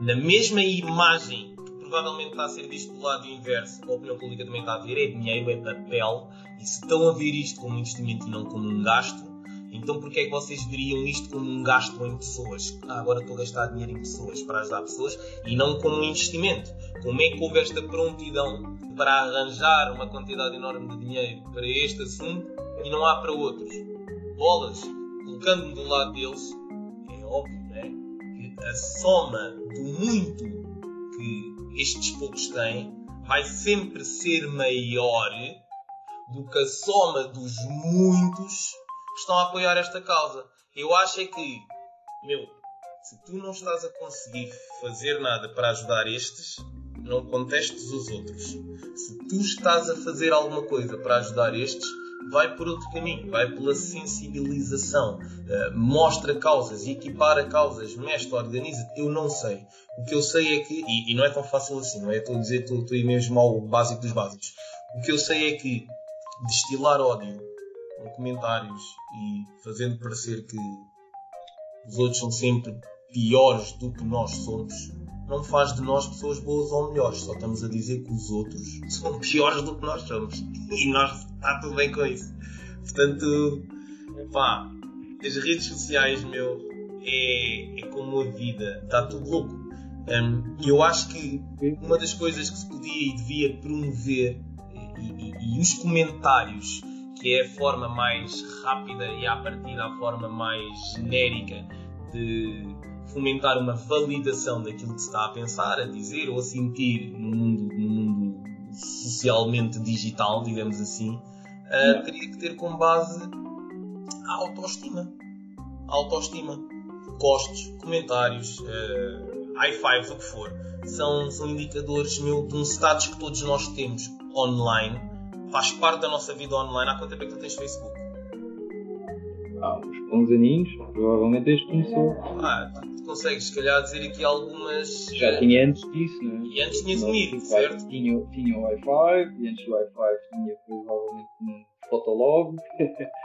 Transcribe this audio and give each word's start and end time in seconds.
na 0.00 0.16
mesma 0.16 0.62
imagem 0.62 1.54
que 1.56 1.72
provavelmente 1.80 2.30
está 2.30 2.44
a 2.44 2.48
ser 2.48 2.68
visto 2.68 2.92
do 2.92 3.00
lado 3.00 3.26
inverso, 3.26 3.80
a 3.84 3.92
opinião 3.92 4.18
pública 4.18 4.44
também 4.44 4.60
está 4.60 4.74
a 4.74 4.78
ver, 4.78 4.98
é 4.98 5.06
dinheiro, 5.06 5.50
é 5.50 5.56
papel, 5.56 6.28
e 6.60 6.66
se 6.66 6.82
estão 6.82 7.08
a 7.08 7.12
ver 7.12 7.30
isto 7.30 7.60
como 7.60 7.76
um 7.76 7.78
investimento 7.78 8.26
e 8.26 8.30
não 8.30 8.44
como 8.44 8.68
um 8.68 8.82
gasto, 8.82 9.22
então 9.70 10.00
porquê 10.00 10.20
é 10.20 10.24
que 10.24 10.30
vocês 10.30 10.64
veriam 10.64 11.04
isto 11.04 11.30
como 11.30 11.48
um 11.48 11.62
gasto 11.62 12.04
em 12.04 12.16
pessoas? 12.16 12.78
Ah, 12.88 13.00
agora 13.00 13.20
estou 13.20 13.36
a 13.36 13.40
gastar 13.40 13.66
dinheiro 13.66 13.92
em 13.92 13.98
pessoas 13.98 14.42
para 14.42 14.60
ajudar 14.60 14.82
pessoas 14.82 15.18
e 15.46 15.56
não 15.56 15.80
como 15.80 15.96
um 15.96 16.04
investimento. 16.04 16.70
Como 17.02 17.20
é 17.20 17.30
que 17.30 17.40
houve 17.42 17.58
esta 17.58 17.82
prontidão 17.82 18.76
para 18.96 19.12
arranjar 19.12 19.92
uma 19.92 20.06
quantidade 20.06 20.54
enorme 20.54 20.88
de 20.88 21.04
dinheiro 21.04 21.42
para 21.52 21.66
este 21.66 22.02
assunto 22.02 22.46
e 22.84 22.90
não 22.90 23.04
há 23.04 23.16
para 23.16 23.32
outros? 23.32 23.74
Bolas! 24.36 25.03
Colocando-me 25.24 25.74
do 25.74 25.84
lado 25.84 26.12
deles, 26.12 26.50
é 27.10 27.24
óbvio 27.24 27.58
né, 27.70 27.82
que 27.82 28.64
a 28.64 28.74
soma 28.74 29.50
do 29.50 29.82
muito 29.82 30.44
que 31.16 31.80
estes 31.80 32.10
poucos 32.12 32.48
têm 32.48 32.94
vai 33.26 33.44
sempre 33.44 34.04
ser 34.04 34.46
maior 34.46 35.30
do 36.32 36.48
que 36.48 36.58
a 36.58 36.66
soma 36.66 37.24
dos 37.24 37.56
muitos 37.66 38.72
que 39.14 39.20
estão 39.20 39.38
a 39.38 39.44
apoiar 39.44 39.76
esta 39.76 40.00
causa. 40.00 40.44
Eu 40.76 40.94
acho 40.96 41.20
é 41.20 41.26
que, 41.26 41.58
meu, 42.24 42.46
se 43.02 43.22
tu 43.24 43.36
não 43.36 43.50
estás 43.50 43.84
a 43.84 43.88
conseguir 43.98 44.50
fazer 44.80 45.20
nada 45.20 45.48
para 45.54 45.70
ajudar 45.70 46.06
estes, 46.06 46.56
não 46.98 47.24
contestes 47.26 47.84
os 47.90 48.08
outros. 48.08 48.44
Se 48.96 49.18
tu 49.28 49.36
estás 49.36 49.90
a 49.90 49.96
fazer 49.96 50.32
alguma 50.32 50.62
coisa 50.62 50.96
para 50.98 51.16
ajudar 51.16 51.54
estes, 51.54 51.86
vai 52.30 52.56
por 52.56 52.68
outro 52.68 52.90
caminho, 52.90 53.30
vai 53.30 53.50
pela 53.50 53.74
sensibilização, 53.74 55.18
uh, 55.18 55.76
mostra 55.78 56.34
causas, 56.36 56.86
equipara 56.86 57.46
causas, 57.46 57.94
mestre, 57.96 58.34
organiza 58.34 58.86
eu 58.96 59.08
não 59.08 59.28
sei. 59.28 59.66
O 59.98 60.04
que 60.04 60.14
eu 60.14 60.22
sei 60.22 60.58
é 60.58 60.64
que, 60.64 60.82
e, 60.86 61.12
e 61.12 61.14
não 61.14 61.24
é 61.24 61.30
tão 61.30 61.44
fácil 61.44 61.78
assim, 61.78 62.00
não 62.00 62.10
é? 62.10 62.18
Estou 62.18 62.36
a 62.36 62.40
dizer, 62.40 62.62
estou, 62.62 62.80
estou 62.80 62.96
aí 62.96 63.04
mesmo 63.04 63.38
ao 63.38 63.60
básico 63.60 64.00
dos 64.00 64.12
básicos. 64.12 64.54
O 64.96 65.02
que 65.02 65.12
eu 65.12 65.18
sei 65.18 65.54
é 65.54 65.56
que 65.56 65.86
destilar 66.46 67.00
ódio 67.00 67.40
com 67.98 68.10
comentários 68.10 68.82
e 69.16 69.62
fazendo 69.62 69.98
parecer 69.98 70.44
que 70.46 70.56
os 71.86 71.98
outros 71.98 72.18
são 72.18 72.30
sempre 72.30 72.74
piores 73.12 73.72
do 73.72 73.92
que 73.92 74.04
nós 74.04 74.30
somos, 74.44 74.74
não 75.28 75.42
faz 75.42 75.74
de 75.74 75.82
nós 75.82 76.06
pessoas 76.06 76.38
boas 76.38 76.70
ou 76.70 76.90
melhores. 76.90 77.18
Só 77.18 77.32
estamos 77.32 77.62
a 77.64 77.68
dizer 77.68 78.04
que 78.04 78.12
os 78.12 78.30
outros 78.30 78.80
são 78.88 79.18
piores 79.18 79.62
do 79.62 79.76
que 79.76 79.82
nós 79.82 80.02
somos. 80.02 80.38
E 80.70 80.90
nós 80.90 81.26
está 81.26 81.60
tudo 81.60 81.74
bem 81.76 81.90
com 81.92 82.04
isso. 82.06 82.32
Portanto, 82.82 83.62
pá, 84.32 84.70
as 85.24 85.36
redes 85.36 85.66
sociais, 85.66 86.22
meu, 86.24 86.60
é, 87.02 87.80
é 87.80 87.86
como 87.88 88.20
a 88.20 88.24
vida. 88.24 88.80
Está 88.84 89.06
tudo 89.06 89.28
louco. 89.28 89.64
Um, 90.06 90.56
eu 90.62 90.82
acho 90.82 91.08
que 91.08 91.40
uma 91.80 91.96
das 91.96 92.12
coisas 92.12 92.50
que 92.50 92.58
se 92.58 92.68
podia 92.68 93.12
e 93.12 93.16
devia 93.16 93.56
promover 93.56 94.38
e, 94.98 95.02
e, 95.02 95.56
e 95.56 95.60
os 95.60 95.72
comentários 95.74 96.82
que 97.24 97.36
é 97.36 97.46
a 97.46 97.48
forma 97.48 97.88
mais 97.88 98.44
rápida 98.62 99.06
e 99.06 99.26
à 99.26 99.36
partida 99.36 99.86
a 99.86 99.98
forma 99.98 100.28
mais 100.28 100.92
genérica 100.94 101.64
de 102.12 102.66
fomentar 103.06 103.58
uma 103.58 103.74
validação 103.74 104.62
daquilo 104.62 104.94
que 104.94 105.00
se 105.00 105.08
está 105.08 105.26
a 105.26 105.28
pensar, 105.28 105.78
a 105.78 105.86
dizer 105.86 106.28
ou 106.28 106.38
a 106.38 106.42
sentir 106.42 107.10
no 107.12 107.36
mundo, 107.36 107.74
no 107.74 107.88
mundo 107.88 108.44
socialmente 108.72 109.78
digital, 109.78 110.42
digamos 110.42 110.80
assim, 110.80 111.14
uh, 111.14 112.02
teria 112.04 112.30
que 112.30 112.38
ter 112.38 112.56
como 112.56 112.76
base 112.76 113.20
a 114.26 114.34
autoestima. 114.34 115.12
A 115.88 115.94
autoestima. 115.94 116.58
Gostos, 117.20 117.72
comentários, 117.80 118.58
uh, 118.58 119.54
high 119.56 119.72
fives, 119.72 120.10
o 120.10 120.16
que 120.16 120.24
for. 120.24 120.52
São, 120.84 121.30
são 121.30 121.48
indicadores 121.48 122.18
meu, 122.18 122.46
de 122.46 122.56
um 122.56 122.62
status 122.62 123.08
que 123.08 123.18
todos 123.18 123.40
nós 123.42 123.68
temos 123.68 124.10
online. 124.34 125.00
Faz 125.50 125.70
parte 125.72 126.00
da 126.00 126.08
nossa 126.08 126.34
vida 126.34 126.56
online. 126.56 126.90
Há 126.90 126.98
quanto 126.98 127.10
tempo 127.10 127.22
é 127.22 127.26
que 127.26 127.34
tu 127.34 127.38
tens 127.38 127.54
Facebook? 127.54 127.94
Há 129.62 129.78
uns 129.78 130.10
bons 130.10 130.30
aninhos, 130.30 130.68
provavelmente 130.92 131.44
desde 131.44 131.64
que 131.66 131.70
começou. 131.70 132.16
Ah, 132.42 132.70
consegues, 133.14 133.44
se 133.44 133.54
calhar, 133.54 133.82
dizer 133.82 134.08
aqui 134.08 134.24
algumas. 134.24 135.06
Já 135.14 135.38
tinha 135.38 135.66
antes 135.66 135.82
disso, 135.92 136.22
não 136.22 136.42
é? 136.42 136.46
E 136.48 136.62
antes 136.62 136.82
tinha 136.82 136.98
comigo, 136.98 137.40
certo? 137.40 137.88
Tinha, 137.88 138.26
tinha 138.32 138.58
o 138.58 138.62
Wi-Fi, 138.62 139.36
e 139.40 139.48
antes 139.48 139.64
do 139.64 139.72
Wi-Fi 139.72 140.16
tinha 140.30 140.54
provavelmente 140.66 141.28
um 141.42 141.64
Fotolog. 141.88 142.56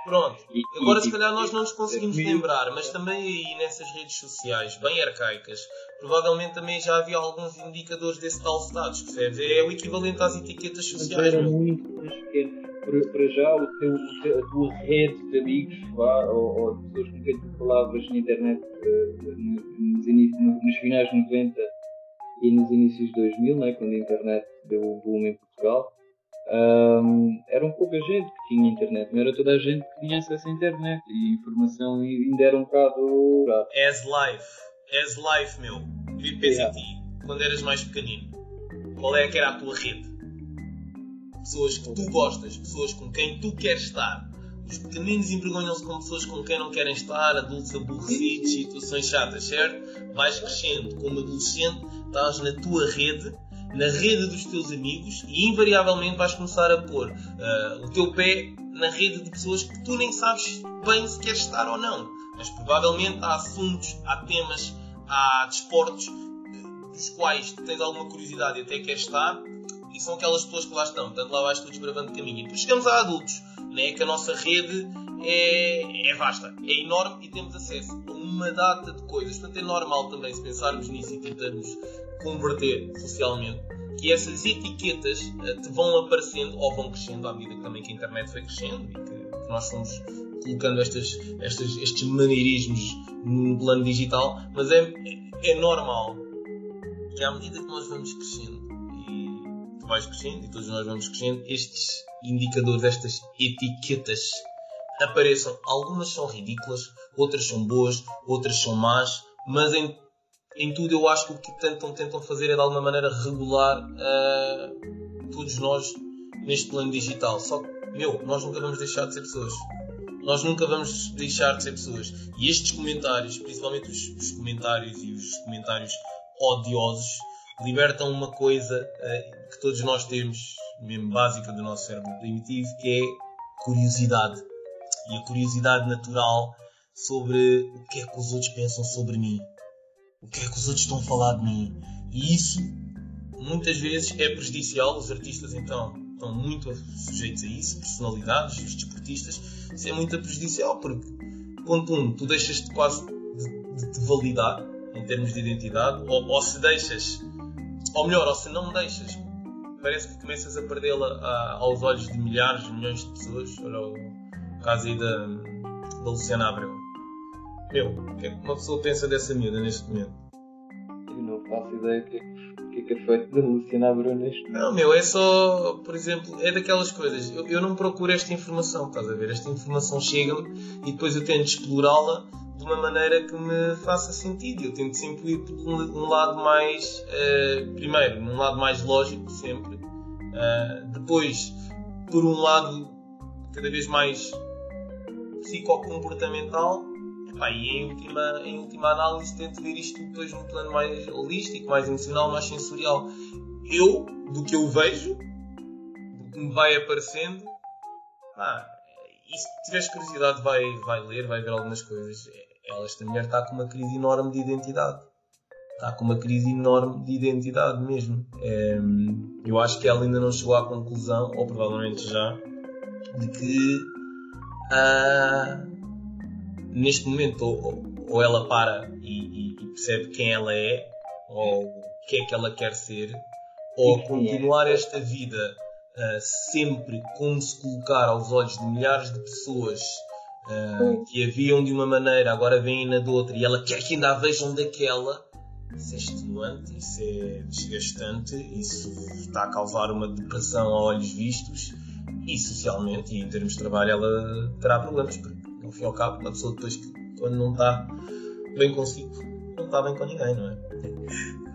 Pronto. 0.05 0.37
E, 0.51 0.61
Agora, 0.81 0.99
e, 0.99 1.01
se 1.03 1.11
calhar, 1.11 1.33
nós 1.33 1.51
não 1.51 1.61
nos 1.61 1.71
conseguimos 1.71 2.17
lembrar, 2.17 2.71
mas 2.71 2.89
também 2.89 3.21
aí 3.21 3.57
nessas 3.57 3.89
redes 3.93 4.17
sociais, 4.17 4.77
bem 4.77 5.01
arcaicas, 5.01 5.59
provavelmente 5.99 6.53
também 6.53 6.79
já 6.79 6.97
havia 6.97 7.17
alguns 7.17 7.57
indicadores 7.57 8.19
desse 8.19 8.41
tal 8.41 8.59
status, 8.59 9.03
percebes? 9.03 9.39
É 9.39 9.63
o 9.63 9.71
equivalente 9.71 10.21
às 10.21 10.35
etiquetas 10.35 10.85
sociais. 10.85 11.33
Era 11.33 11.43
muito 11.43 11.89
mais 11.93 12.13
pequeno 12.13 12.69
para 13.11 13.27
já 13.27 13.55
o 13.55 13.67
teu, 13.79 14.39
a 14.39 14.49
tua 14.49 14.73
rede 14.73 15.31
de 15.31 15.39
amigos 15.39 15.79
vá, 15.95 16.25
ou, 16.25 16.59
ou 16.59 16.75
de 16.77 16.89
pessoas 16.89 17.09
com 17.11 17.23
quem 17.23 17.39
tu 17.39 17.57
falavas 17.57 18.09
na 18.09 18.17
internet 18.17 18.61
uh, 18.61 19.23
nos, 19.23 20.07
inícios, 20.07 20.41
nos 20.41 20.75
finais 20.77 21.09
de 21.09 21.17
90 21.17 21.61
e 22.41 22.51
nos 22.51 22.71
inícios 22.71 23.07
de 23.09 23.13
2000, 23.13 23.57
né, 23.57 23.73
quando 23.73 23.91
a 23.91 23.97
internet 23.97 24.45
deu 24.65 24.81
o 24.81 25.01
boom 25.01 25.27
em 25.27 25.35
Portugal, 25.35 25.91
um, 26.51 27.41
eram 27.49 27.71
pouca 27.73 27.97
gente 27.99 28.29
que 28.29 28.55
tinha 28.55 28.71
internet, 28.71 29.13
não 29.13 29.21
era 29.21 29.35
toda 29.35 29.51
a 29.51 29.59
gente 29.59 29.83
que 29.83 29.99
tinha 30.01 30.19
acesso 30.19 30.47
à 30.47 30.51
internet 30.51 31.01
e 31.07 31.31
a 31.31 31.33
informação 31.39 32.01
ainda 32.01 32.43
era 32.43 32.57
um 32.57 32.63
bocado. 32.63 33.45
As 33.87 34.03
life, 34.03 34.47
as 35.03 35.15
life, 35.17 35.61
meu. 35.61 35.79
Vi 36.17 36.37
yeah. 36.41 36.73
ti, 36.73 36.81
quando 37.25 37.43
eras 37.43 37.61
mais 37.61 37.83
pequenino. 37.83 38.29
Qual 38.99 39.15
é 39.15 39.27
que 39.27 39.37
era 39.37 39.49
a 39.49 39.57
tua 39.57 39.75
rede? 39.75 40.09
pessoas 41.49 41.77
que 41.79 41.93
tu 41.95 42.05
gostas, 42.11 42.57
pessoas 42.57 42.93
com 42.93 43.11
quem 43.11 43.39
tu 43.39 43.55
queres 43.55 43.83
estar. 43.83 44.29
Os 44.69 44.77
pequeninos 44.77 45.31
envergonham-se 45.31 45.83
com 45.83 45.97
pessoas 45.97 46.25
com 46.25 46.43
quem 46.43 46.59
não 46.59 46.69
querem 46.69 46.93
estar, 46.93 47.35
adultos 47.35 47.73
aborrecidos, 47.73 48.51
situações 48.51 49.07
chatas, 49.07 49.45
certo? 49.45 50.13
Vais 50.13 50.39
crescendo 50.39 50.95
como 50.97 51.19
adolescente, 51.19 51.81
estás 52.05 52.39
na 52.39 52.53
tua 52.61 52.87
rede, 52.91 53.33
na 53.73 53.85
rede 53.85 54.27
dos 54.27 54.45
teus 54.45 54.71
amigos 54.71 55.23
e 55.27 55.47
invariavelmente 55.49 56.17
vais 56.17 56.33
começar 56.33 56.71
a 56.71 56.81
pôr 56.81 57.09
uh, 57.09 57.85
o 57.85 57.89
teu 57.91 58.11
pé 58.13 58.53
na 58.73 58.89
rede 58.89 59.23
de 59.23 59.29
pessoas 59.29 59.63
que 59.63 59.83
tu 59.83 59.95
nem 59.97 60.11
sabes 60.11 60.61
bem 60.85 61.07
se 61.07 61.19
queres 61.19 61.39
estar 61.39 61.69
ou 61.69 61.77
não. 61.77 62.09
Mas 62.35 62.49
provavelmente 62.49 63.19
há 63.21 63.35
assuntos, 63.35 63.97
há 64.05 64.17
temas, 64.17 64.73
há 65.07 65.45
desportos 65.47 66.07
uh, 66.07 66.91
dos 66.91 67.09
quais 67.11 67.51
tens 67.51 67.79
alguma 67.79 68.09
curiosidade 68.09 68.59
e 68.59 68.61
até 68.63 68.79
queres 68.79 69.01
estar 69.01 69.41
e 69.93 69.99
são 69.99 70.15
aquelas 70.15 70.45
pessoas 70.45 70.65
que 70.65 70.73
lá 70.73 70.83
estão. 70.83 71.05
Portanto, 71.07 71.31
lá 71.31 71.41
vais 71.41 71.59
tu 71.59 71.69
desbravando 71.69 72.13
caminho. 72.13 72.39
E 72.39 72.43
depois 72.43 72.61
chegamos 72.61 72.87
a 72.87 73.01
adultos, 73.01 73.41
né? 73.71 73.91
que 73.91 74.03
a 74.03 74.05
nossa 74.05 74.35
rede 74.35 74.87
é, 75.23 76.09
é 76.09 76.15
vasta, 76.15 76.55
é 76.63 76.81
enorme 76.81 77.25
e 77.25 77.29
temos 77.29 77.55
acesso 77.55 78.01
a 78.07 78.11
uma 78.11 78.51
data 78.51 78.93
de 78.93 79.01
coisas. 79.03 79.37
Portanto, 79.37 79.57
é 79.57 79.61
normal 79.61 80.09
também, 80.09 80.33
se 80.33 80.41
pensarmos 80.41 80.87
nisso 80.89 81.13
e 81.13 81.19
tentarmos 81.19 81.77
converter 82.23 82.91
socialmente, 82.99 83.61
que 83.99 84.11
essas 84.11 84.45
etiquetas 84.45 85.21
uh, 85.21 85.61
te 85.61 85.69
vão 85.69 86.05
aparecendo 86.05 86.57
ou 86.57 86.75
vão 86.75 86.91
crescendo 86.91 87.27
à 87.27 87.33
medida 87.33 87.55
que 87.55 87.61
também 87.61 87.83
que 87.83 87.91
a 87.91 87.95
internet 87.95 88.31
foi 88.31 88.41
crescendo 88.41 88.83
e 88.83 88.93
que, 88.93 89.29
nós 89.49 89.67
fomos 89.69 89.89
colocando 90.43 90.79
estas, 90.79 91.19
estas, 91.41 91.75
estes 91.77 92.03
maneirismos 92.03 92.79
no 93.25 93.57
plano 93.57 93.83
digital, 93.83 94.39
mas 94.53 94.71
é, 94.71 94.93
é, 95.43 95.51
é 95.51 95.55
normal 95.55 96.15
que 97.15 97.23
à 97.23 97.31
medida 97.31 97.59
que 97.59 97.65
nós 97.65 97.87
vamos 97.89 98.13
crescendo 98.13 98.69
vais 99.89 100.05
crescendo 100.05 100.45
e 100.45 100.51
todos 100.51 100.67
nós 100.67 100.85
vamos 100.85 101.07
crescendo, 101.07 101.43
estes 101.47 102.05
indicadores, 102.23 102.83
estas 102.83 103.21
etiquetas 103.39 104.31
apareçam. 105.01 105.57
Algumas 105.65 106.09
são 106.09 106.27
ridículas, 106.27 106.91
outras 107.17 107.47
são 107.47 107.65
boas, 107.65 108.03
outras 108.27 108.61
são 108.61 108.75
más, 108.75 109.23
mas 109.47 109.73
em, 109.73 109.97
em 110.59 110.73
tudo 110.73 110.93
eu 110.93 111.07
acho 111.07 111.27
que 111.27 111.33
o 111.33 111.37
que 111.37 111.51
tentam, 111.53 111.93
tentam 111.93 112.21
fazer 112.21 112.49
é 112.49 112.55
de 112.55 112.59
alguma 112.59 112.81
maneira 112.81 113.09
regular 113.23 113.81
uh, 113.81 115.29
todos 115.31 115.57
nós 115.57 115.93
neste 116.45 116.69
plano 116.69 116.91
digital. 116.91 117.39
Só 117.39 117.63
que, 117.63 117.69
meu, 117.91 118.21
nós 118.25 118.43
nunca 118.43 118.59
vamos 118.59 118.77
deixar 118.77 119.05
de 119.05 119.13
ser 119.13 119.21
pessoas. 119.21 119.53
Nós 120.21 120.43
nunca 120.43 120.67
vamos 120.67 121.11
deixar 121.11 121.55
de 121.55 121.63
ser 121.63 121.71
pessoas. 121.71 122.13
E 122.37 122.49
estes 122.49 122.71
comentários, 122.71 123.37
principalmente 123.37 123.89
os, 123.89 124.09
os 124.09 124.31
comentários 124.33 125.01
e 125.01 125.13
os 125.13 125.37
comentários 125.45 125.93
odiosos, 126.41 127.07
libertam 127.63 128.11
uma 128.11 128.29
coisa 128.29 128.81
uh, 128.81 129.49
que 129.51 129.61
todos 129.61 129.81
nós 129.81 130.05
temos, 130.05 130.37
mesmo 130.81 131.09
básica 131.09 131.53
do 131.53 131.63
nosso 131.63 131.87
cérebro 131.87 132.11
primitivo, 132.19 132.67
que 132.81 132.99
é 132.99 133.63
curiosidade. 133.63 134.43
E 135.09 135.15
a 135.15 135.21
curiosidade 135.21 135.87
natural 135.87 136.53
sobre 136.93 137.61
o 137.61 137.85
que 137.85 138.01
é 138.01 138.05
que 138.05 138.19
os 138.19 138.33
outros 138.33 138.49
pensam 138.49 138.83
sobre 138.83 139.17
mim. 139.17 139.39
O 140.21 140.27
que 140.27 140.41
é 140.41 140.49
que 140.49 140.57
os 140.57 140.67
outros 140.67 140.83
estão 140.83 140.99
a 140.99 141.03
falar 141.03 141.35
de 141.35 141.43
mim. 141.43 141.81
E 142.11 142.35
isso, 142.35 142.59
muitas 143.37 143.77
vezes, 143.77 144.11
é 144.19 144.29
prejudicial. 144.29 144.97
Os 144.97 145.09
artistas, 145.11 145.53
então, 145.53 145.93
estão 146.13 146.33
muito 146.33 146.75
sujeitos 146.97 147.43
a 147.43 147.47
isso. 147.47 147.79
Personalidades, 147.79 148.57
os 148.57 148.75
desportistas. 148.75 149.41
Isso 149.73 149.87
é 149.87 149.93
muito 149.93 150.19
prejudicial 150.19 150.77
porque, 150.79 151.07
ponto 151.65 151.93
um, 151.93 152.13
tu 152.13 152.25
deixas-te 152.25 152.69
quase 152.73 153.05
de, 153.05 153.91
de 153.91 154.05
validar 154.05 154.65
em 154.93 155.05
termos 155.05 155.33
de 155.33 155.39
identidade, 155.39 156.03
ou, 156.07 156.25
ou 156.25 156.41
se 156.41 156.59
deixas 156.59 157.21
ou 157.93 158.07
melhor, 158.07 158.27
ou 158.27 158.35
se 158.35 158.49
não 158.49 158.71
deixas, 158.71 159.17
parece 159.81 160.09
que 160.09 160.21
começas 160.21 160.57
a 160.57 160.61
perdê-la 160.63 161.57
aos 161.59 161.81
olhos 161.81 162.07
de 162.07 162.17
milhares, 162.17 162.69
milhões 162.69 163.01
de 163.01 163.11
pessoas. 163.11 163.57
Olha 163.59 163.79
o 163.79 164.63
caso 164.63 164.87
aí 164.87 164.97
da, 164.97 165.25
da 165.25 166.09
Luciana 166.09 166.49
Abreu. 166.49 166.78
Meu, 167.71 167.89
o 167.91 168.15
que 168.15 168.25
é 168.25 168.29
que 168.31 168.43
uma 168.43 168.55
pessoa 168.55 168.81
pensa 168.81 169.07
dessa 169.07 169.35
miúda 169.35 169.59
neste 169.59 169.87
momento? 169.87 170.11
Eu 171.07 171.21
não 171.21 171.39
faço 171.45 171.75
ideia 171.75 172.01
do 172.01 172.09
que, 172.09 172.19
que, 172.19 172.79
é 172.79 172.81
que 172.81 172.93
é 172.93 173.05
feito 173.05 173.35
da 173.35 173.41
Luciana 173.41 173.89
Abreu 173.91 174.15
neste. 174.15 174.49
Não, 174.49 174.73
meu, 174.73 174.91
é 174.91 175.03
só, 175.03 175.79
por 175.85 175.93
exemplo, 175.93 176.35
é 176.41 176.51
daquelas 176.51 176.91
coisas. 176.91 177.29
Eu, 177.29 177.45
eu 177.47 177.61
não 177.61 177.75
procuro 177.75 178.11
esta 178.11 178.33
informação, 178.33 178.87
estás 178.87 179.07
a 179.07 179.13
ver? 179.13 179.29
Esta 179.29 179.51
informação 179.51 180.01
chega-me 180.01 180.49
e 180.83 180.93
depois 180.93 181.15
eu 181.15 181.23
tento 181.23 181.45
explorá-la 181.45 182.25
de 182.57 182.63
uma 182.63 182.75
maneira 182.75 183.23
que 183.23 183.35
me 183.35 183.75
faça 183.83 184.11
sentido. 184.13 184.63
Eu 184.63 184.73
tento 184.73 184.95
sempre 184.95 185.33
ir 185.33 185.37
por 185.37 185.53
um, 185.55 186.09
lado 186.09 186.37
mais. 186.37 187.05
Uh, 187.05 187.75
primeiro, 187.75 188.19
num 188.19 188.35
lado 188.35 188.57
mais 188.57 188.83
lógico, 188.83 189.29
sempre. 189.29 189.75
Uh, 189.75 190.87
depois, 190.87 191.53
por 192.09 192.25
um 192.25 192.33
lado 192.33 192.89
cada 193.53 193.69
vez 193.69 193.85
mais 193.85 194.31
psicocomportamental. 195.41 196.88
Epá, 197.29 197.51
e 197.51 197.69
em 197.69 197.91
última, 197.91 198.41
em 198.43 198.59
última 198.59 198.89
análise, 198.89 199.37
tento 199.37 199.61
ver 199.61 199.73
isto 199.73 199.99
depois 199.99 200.33
num 200.33 200.43
plano 200.45 200.71
mais 200.71 201.07
holístico, 201.07 201.69
mais 201.69 201.87
emocional, 201.87 202.31
mais 202.31 202.45
sensorial. 202.45 203.07
Eu, 203.71 204.05
do 204.33 204.43
que 204.43 204.55
eu 204.55 204.67
vejo, 204.67 205.15
do 205.15 206.31
que 206.31 206.39
me 206.39 206.53
vai 206.53 206.75
aparecendo, 206.75 207.43
pá, 208.35 208.67
e 209.31 209.37
se 209.37 209.47
tiveres 209.65 209.87
curiosidade, 209.89 210.41
vai, 210.41 210.63
vai 210.85 211.01
ler, 211.01 211.27
vai 211.27 211.41
ver 211.41 211.51
algumas 211.51 211.83
coisas. 211.83 212.27
Ela, 212.67 212.85
esta 212.85 213.05
mulher 213.05 213.25
está 213.25 213.45
com 213.45 213.53
uma 213.53 213.67
crise 213.67 213.95
enorme 213.95 214.31
de 214.31 214.39
identidade. 214.39 215.03
Está 215.73 215.91
com 215.91 216.05
uma 216.05 216.17
crise 216.17 216.49
enorme 216.49 217.05
de 217.05 217.13
identidade 217.13 217.81
mesmo. 217.83 218.25
É, 218.41 218.79
eu 219.45 219.59
acho 219.59 219.79
que 219.79 219.87
ela 219.87 220.03
ainda 220.03 220.19
não 220.19 220.31
chegou 220.31 220.55
à 220.55 220.67
conclusão, 220.67 221.31
ou 221.35 221.45
provavelmente 221.45 222.07
já, 222.07 222.37
de 223.17 223.27
que 223.27 223.77
uh, 224.73 225.78
neste 226.71 227.07
momento 227.07 227.43
ou, 227.45 227.83
ou 228.09 228.21
ela 228.21 228.47
para 228.47 228.89
e, 229.01 229.51
e, 229.51 229.55
percebe 229.73 230.09
quem 230.09 230.31
ela 230.31 230.53
é, 230.53 230.87
ou 231.29 231.65
o 231.65 231.81
que 232.07 232.21
é 232.21 232.25
que 232.25 232.33
ela 232.33 232.51
quer 232.51 232.73
ser, 232.73 233.11
ou 233.77 234.03
continuar 234.03 234.69
esta 234.69 234.99
vida 234.99 235.55
uh, 235.95 236.19
sempre 236.51 237.01
como 237.17 237.41
se 237.41 237.61
colocar 237.61 238.05
aos 238.05 238.31
olhos 238.31 238.57
de 238.57 238.65
milhares 238.65 239.13
de 239.13 239.19
pessoas 239.19 239.79
uh, 240.47 241.05
que 241.05 241.23
a 241.23 241.31
viam 241.31 241.63
de 241.63 241.71
uma 241.71 241.85
maneira, 241.85 242.33
agora 242.33 242.61
veem 242.61 242.87
na 242.87 242.99
de 242.99 243.09
outra, 243.09 243.35
e 243.35 243.45
ela 243.45 243.63
quer 243.63 243.81
que 243.81 243.93
ainda 243.93 244.11
a 244.11 244.15
vejam 244.15 244.53
daquela. 244.53 245.23
Isso 245.75 245.93
é 245.93 245.97
extenuante, 245.97 246.77
isso 246.77 247.01
é 247.01 247.43
desgastante, 247.47 248.35
isso 248.59 248.89
está 249.19 249.43
a 249.43 249.51
causar 249.51 249.91
uma 249.91 250.07
depressão 250.07 250.67
a 250.67 250.81
olhos 250.81 251.11
vistos 251.13 251.73
e 252.27 252.37
socialmente 252.37 253.15
e 253.15 253.21
em 253.21 253.29
termos 253.29 253.53
de 253.53 253.59
trabalho 253.59 253.91
ela 253.91 254.51
terá 254.59 254.79
problemas, 254.79 255.17
porque 255.17 255.38
ao 255.69 255.71
fim 255.71 255.83
e 255.83 255.85
ao 255.85 255.93
cabo, 255.93 256.19
uma 256.19 256.31
pessoa 256.31 256.53
depois 256.55 256.75
que 256.75 256.91
quando 257.19 257.35
não 257.35 257.51
está 257.51 257.87
bem 258.57 258.73
consigo, 258.73 259.11
não 259.55 259.65
está 259.65 259.81
bem 259.81 259.95
com 259.95 260.05
ninguém, 260.05 260.35
não 260.35 260.49
é? 260.49 260.57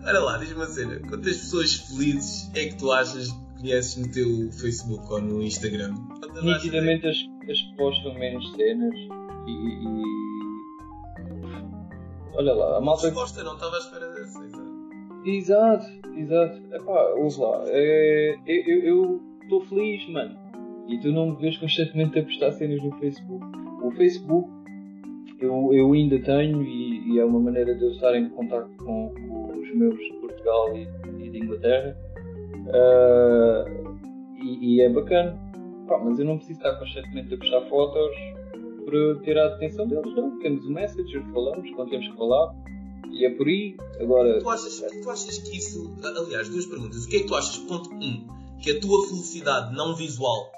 Olha 0.07 0.19
lá, 0.19 0.37
diz-me 0.37 0.55
uma 0.55 0.67
cena, 0.67 0.99
quantas 0.99 1.37
pessoas 1.37 1.73
felizes 1.73 2.49
é 2.55 2.65
que 2.65 2.77
tu 2.77 2.91
achas 2.91 3.31
que 3.31 3.61
conheces 3.61 3.97
no 3.97 4.11
teu 4.11 4.51
Facebook 4.51 5.11
ou 5.11 5.21
no 5.21 5.41
Instagram? 5.41 5.95
Nitidamente 6.41 7.07
as, 7.07 7.17
as 7.49 7.61
que 7.61 7.75
postam 7.75 8.13
menos 8.13 8.51
cenas 8.51 8.93
e, 9.47 9.51
e... 9.51 10.03
Olha 12.35 12.53
lá, 12.53 12.77
a 12.77 12.81
malta. 12.81 13.07
Resposta, 13.07 13.43
não 13.43 13.55
estava 13.55 13.75
à 13.75 13.79
espera 13.79 14.11
dessa, 14.11 14.43
exato. 14.43 14.75
Exato, 15.25 15.85
exato. 16.17 16.75
Epá, 16.75 17.13
ouve 17.17 17.39
lá, 17.39 17.63
é, 17.67 18.37
eu 18.45 19.21
estou 19.41 19.61
feliz, 19.65 20.07
mano. 20.09 20.37
E 20.87 20.99
tu 20.99 21.11
não 21.11 21.31
me 21.31 21.37
vês 21.37 21.57
constantemente 21.57 22.19
a 22.19 22.23
postar 22.23 22.51
cenas 22.51 22.83
no 22.83 22.91
Facebook. 22.99 23.43
O 23.81 23.91
Facebook 23.91 24.49
eu, 25.39 25.73
eu 25.73 25.93
ainda 25.93 26.19
tenho 26.19 26.63
e, 26.63 27.13
e, 27.13 27.19
é 27.19 27.25
uma 27.25 27.39
maneira 27.39 27.75
de 27.75 27.83
eu 27.83 27.91
estar 27.91 28.15
em 28.15 28.29
contato 28.29 28.69
com, 28.77 29.13
com 29.13 29.59
os 29.59 29.75
meus 29.75 29.97
de 29.97 30.13
Portugal 30.13 30.75
e, 30.75 30.87
e 31.19 31.29
de 31.29 31.37
Inglaterra 31.37 31.97
uh, 32.67 33.97
e, 34.41 34.75
e, 34.75 34.81
é 34.81 34.89
bacana. 34.89 35.37
Pá, 35.87 35.99
mas 35.99 36.17
eu 36.17 36.25
não 36.25 36.37
preciso 36.37 36.59
estar 36.59 36.75
constantemente 36.79 37.33
a 37.33 37.37
postar 37.37 37.61
fotos 37.69 38.15
para 38.85 39.15
ter 39.23 39.37
a 39.37 39.47
atenção 39.47 39.87
deles, 39.87 40.15
não. 40.15 40.39
Temos 40.39 40.65
o 40.65 40.71
Messenger, 40.71 41.23
falamos 41.33 41.69
quando 41.71 41.89
temos 41.89 42.07
que 42.07 42.17
falar 42.17 42.55
e 43.11 43.25
é 43.25 43.29
por 43.31 43.47
aí. 43.47 43.75
Agora. 43.99 44.39
Tu 44.39 44.49
achas, 44.49 44.83
tu 45.01 45.09
achas 45.09 45.37
que 45.37 45.57
isso. 45.57 45.95
Aliás, 46.03 46.49
duas 46.49 46.65
perguntas. 46.65 47.05
O 47.05 47.09
que 47.09 47.17
é 47.17 47.19
que 47.19 47.27
tu 47.27 47.35
achas, 47.35 47.57
ponto 47.57 47.89
1, 47.93 47.95
um, 47.95 48.27
que 48.61 48.71
a 48.71 48.79
tua 48.79 49.07
felicidade 49.07 49.75
não 49.75 49.95
visual 49.95 50.51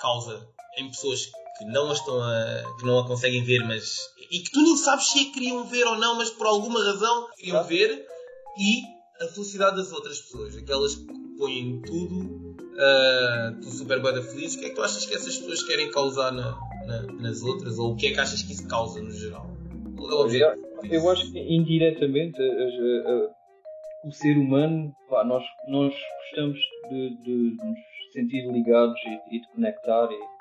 causa 0.00 0.48
em 0.78 0.88
pessoas 0.88 1.30
que 1.60 1.66
não, 1.66 1.90
a 1.90 1.92
estão 1.92 2.22
a, 2.22 2.76
que 2.78 2.86
não 2.86 2.98
a 2.98 3.06
conseguem 3.06 3.44
ver, 3.44 3.62
mas. 3.66 3.98
e 4.30 4.38
que 4.38 4.50
tu 4.50 4.62
nem 4.62 4.76
sabes 4.76 5.10
se 5.10 5.20
a 5.20 5.32
queriam 5.32 5.64
ver 5.66 5.84
ou 5.86 5.96
não, 5.98 6.16
mas 6.16 6.30
por 6.30 6.46
alguma 6.46 6.82
razão 6.82 7.28
queriam 7.36 7.62
ver, 7.64 8.06
e 8.58 8.82
a 9.22 9.28
felicidade 9.28 9.76
das 9.76 9.92
outras 9.92 10.18
pessoas, 10.20 10.56
aquelas 10.56 10.94
que 10.94 11.06
põem 11.38 11.82
tudo, 11.82 12.56
uh, 12.56 13.60
tu 13.60 13.70
super 13.70 14.00
bada 14.00 14.22
feliz, 14.22 14.54
o 14.54 14.58
que 14.58 14.64
é 14.64 14.68
que 14.70 14.74
tu 14.74 14.82
achas 14.82 15.04
que 15.04 15.14
essas 15.14 15.36
pessoas 15.36 15.62
querem 15.62 15.90
causar 15.90 16.32
na, 16.32 16.58
na, 16.86 17.02
nas 17.20 17.42
outras, 17.42 17.78
ou 17.78 17.92
o 17.92 17.96
que 17.96 18.06
é 18.06 18.12
que 18.12 18.20
achas 18.20 18.42
que 18.42 18.52
isso 18.52 18.66
causa 18.66 19.02
no 19.02 19.10
geral? 19.10 19.50
É 20.82 20.96
eu 20.96 21.10
acho 21.10 21.30
que 21.30 21.38
indiretamente 21.38 22.40
o 24.04 24.10
ser 24.12 24.36
humano, 24.38 24.94
pá, 25.10 25.24
nós, 25.24 25.44
nós 25.68 25.94
gostamos 26.22 26.58
de, 26.90 27.16
de, 27.22 27.56
nos 27.56 27.78
sentir 28.12 28.50
ligados 28.50 28.98
e, 29.04 29.36
e 29.36 29.40
de 29.40 29.48
conectar 29.48 30.08
e, 30.10 30.39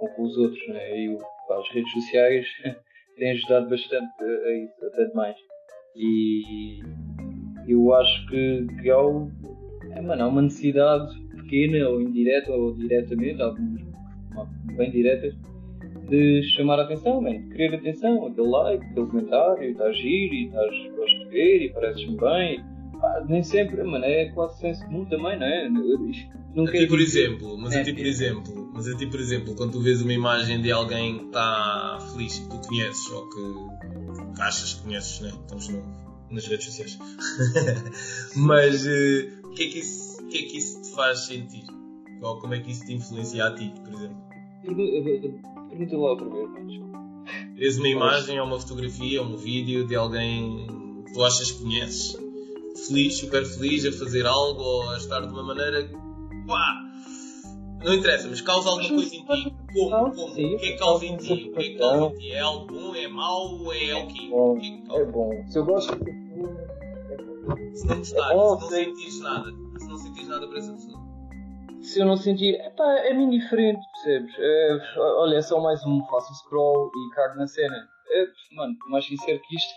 com, 0.00 0.08
com 0.08 0.22
os 0.22 0.36
outros, 0.36 0.66
né? 0.68 0.98
E 0.98 1.16
as 1.50 1.68
redes 1.70 1.92
sociais 1.92 2.46
têm 3.16 3.30
ajudado 3.32 3.68
bastante 3.68 4.24
a, 4.24 4.52
isso, 4.64 4.86
até 4.86 5.04
demais. 5.06 5.36
E 5.94 6.80
eu 7.68 7.94
acho 7.94 8.26
que, 8.28 8.66
que 8.80 8.90
há, 8.90 8.96
é, 9.96 10.00
mano, 10.00 10.22
há 10.22 10.26
uma 10.28 10.42
necessidade 10.42 11.12
pequena 11.36 11.88
ou 11.88 12.00
indireta 12.00 12.52
ou 12.52 12.74
diretamente, 12.74 13.42
algumas 13.42 13.80
bem 14.76 14.90
diretas, 14.90 15.34
de 16.08 16.42
chamar 16.54 16.80
a 16.80 16.82
atenção, 16.82 17.20
man, 17.20 17.38
de 17.38 17.48
querer 17.50 17.74
atenção, 17.76 18.26
aquele 18.26 18.48
like, 18.48 18.84
aquele 18.84 19.06
comentário, 19.06 19.70
estás 19.70 19.96
giro 19.96 20.34
e 20.34 20.46
estás, 20.46 20.70
gosto 20.96 21.18
de 21.18 21.28
ver 21.30 21.62
e 21.62 21.72
pareces-me 21.72 22.16
bem. 22.16 22.64
Pá, 23.00 23.24
nem 23.28 23.42
sempre, 23.42 23.82
mano, 23.82 24.04
é 24.04 24.26
quase 24.30 24.58
senso 24.60 24.84
comum 24.86 25.04
também, 25.06 25.38
não 25.38 25.46
é? 25.46 25.68
Não 26.54 26.64
a 26.64 26.70
ti, 26.72 26.86
por 26.88 27.00
exemplo, 27.00 27.56
mas 27.58 27.74
é, 27.74 27.80
a 27.80 27.84
ti, 27.84 27.92
por 27.92 28.06
exemplo, 28.06 28.59
mas 28.72 28.88
a 28.88 28.96
ti, 28.96 29.06
por 29.06 29.20
exemplo, 29.20 29.54
quando 29.54 29.72
tu 29.72 29.80
vês 29.80 30.00
uma 30.00 30.12
imagem 30.12 30.60
de 30.62 30.70
alguém 30.70 31.18
que 31.18 31.24
está 31.26 31.98
feliz, 32.12 32.38
que 32.38 32.48
tu 32.48 32.68
conheces 32.68 33.10
ou 33.10 33.28
que, 33.28 34.34
que 34.34 34.42
achas 34.42 34.74
que 34.74 34.82
conheces, 34.82 35.20
né? 35.20 35.32
Estamos 35.40 35.68
no, 35.68 35.82
nas 36.30 36.46
redes 36.46 36.66
sociais. 36.66 36.98
mas 38.36 38.86
uh, 38.86 39.48
o 39.48 39.50
que, 39.50 39.64
é 39.64 39.68
que 39.68 39.78
isso, 39.80 40.26
que 40.26 40.38
é 40.38 40.42
que 40.42 40.58
isso 40.58 40.82
te 40.82 40.90
faz 40.90 41.26
sentir? 41.26 41.66
Ou 42.22 42.38
como 42.38 42.54
é 42.54 42.60
que 42.60 42.70
isso 42.70 42.84
te 42.84 42.94
influencia 42.94 43.46
a 43.46 43.54
ti, 43.54 43.72
por 43.84 43.94
exemplo? 43.94 44.16
Pergunta 44.62 45.96
lá 45.96 46.14
vez, 46.14 46.80
Vês 47.54 47.78
uma 47.78 47.88
imagem 47.88 48.40
ou 48.40 48.46
uma 48.46 48.58
fotografia 48.58 49.22
ou 49.22 49.28
um 49.28 49.36
vídeo 49.36 49.86
de 49.86 49.94
alguém 49.94 50.66
que 51.06 51.12
tu 51.12 51.24
achas 51.24 51.50
que 51.50 51.62
conheces, 51.62 52.16
feliz, 52.86 53.18
super 53.18 53.44
feliz, 53.44 53.84
a 53.84 53.92
fazer 53.92 54.26
algo 54.26 54.60
ou 54.60 54.90
a 54.90 54.96
estar 54.96 55.20
de 55.20 55.32
uma 55.32 55.42
maneira 55.42 55.90
pá, 56.46 56.89
não 57.84 57.94
interessa, 57.94 58.28
mas 58.28 58.40
causa 58.40 58.68
alguma 58.68 58.88
coisa 58.88 59.14
em 59.14 59.24
ti. 59.24 59.54
Como? 59.72 60.14
Como? 60.14 60.34
Sim, 60.34 60.54
o 60.54 60.58
que 60.58 60.66
é 60.66 60.72
que 60.72 60.78
causa 60.78 61.06
em 61.06 61.16
ti? 61.16 61.32
O 61.32 61.52
que 61.56 61.58
é 61.58 61.62
que 61.62 61.78
causa 61.78 62.04
em 62.04 62.18
ti? 62.18 62.32
É 62.32 62.40
algo 62.40 62.66
bom? 62.66 62.94
É 62.94 63.08
mau? 63.08 63.72
É, 63.72 63.88
é 63.88 63.94
o 63.96 64.06
quê? 64.06 64.28
Bom, 64.30 64.52
o 64.52 64.60
que 64.60 64.66
é, 64.66 64.88
que 64.88 64.96
é 64.96 65.04
bom. 65.06 65.30
Se 65.48 65.58
eu 65.58 65.64
gosto 65.64 65.96
de 65.96 66.10
Se 67.76 67.86
não 67.86 67.96
gostares, 67.96 68.30
é 68.30 68.34
bom, 68.34 68.56
se 68.56 68.62
não 68.62 68.70
sentires 68.70 69.20
nada, 69.20 69.50
se 69.78 69.88
não 69.88 69.96
sentires 69.96 70.28
nada 70.28 70.46
para 70.48 70.58
essa 70.58 70.72
pessoa. 70.72 71.00
Se 71.82 72.00
eu 72.00 72.06
não 72.06 72.16
sentir, 72.16 72.54
epá, 72.60 72.92
é-me 73.06 73.24
indiferente, 73.24 73.80
percebes? 73.94 74.34
É, 74.38 74.78
olha, 74.98 75.36
é 75.36 75.42
só 75.42 75.58
mais 75.60 75.84
um, 75.86 76.04
faço 76.06 76.30
um 76.30 76.34
scroll 76.34 76.90
e 76.94 77.14
cago 77.14 77.38
na 77.38 77.46
cena. 77.46 77.88
É, 78.10 78.26
mano, 78.54 78.74
mais 78.88 79.06
sincero 79.06 79.40
que 79.40 79.56
isto 79.56 79.74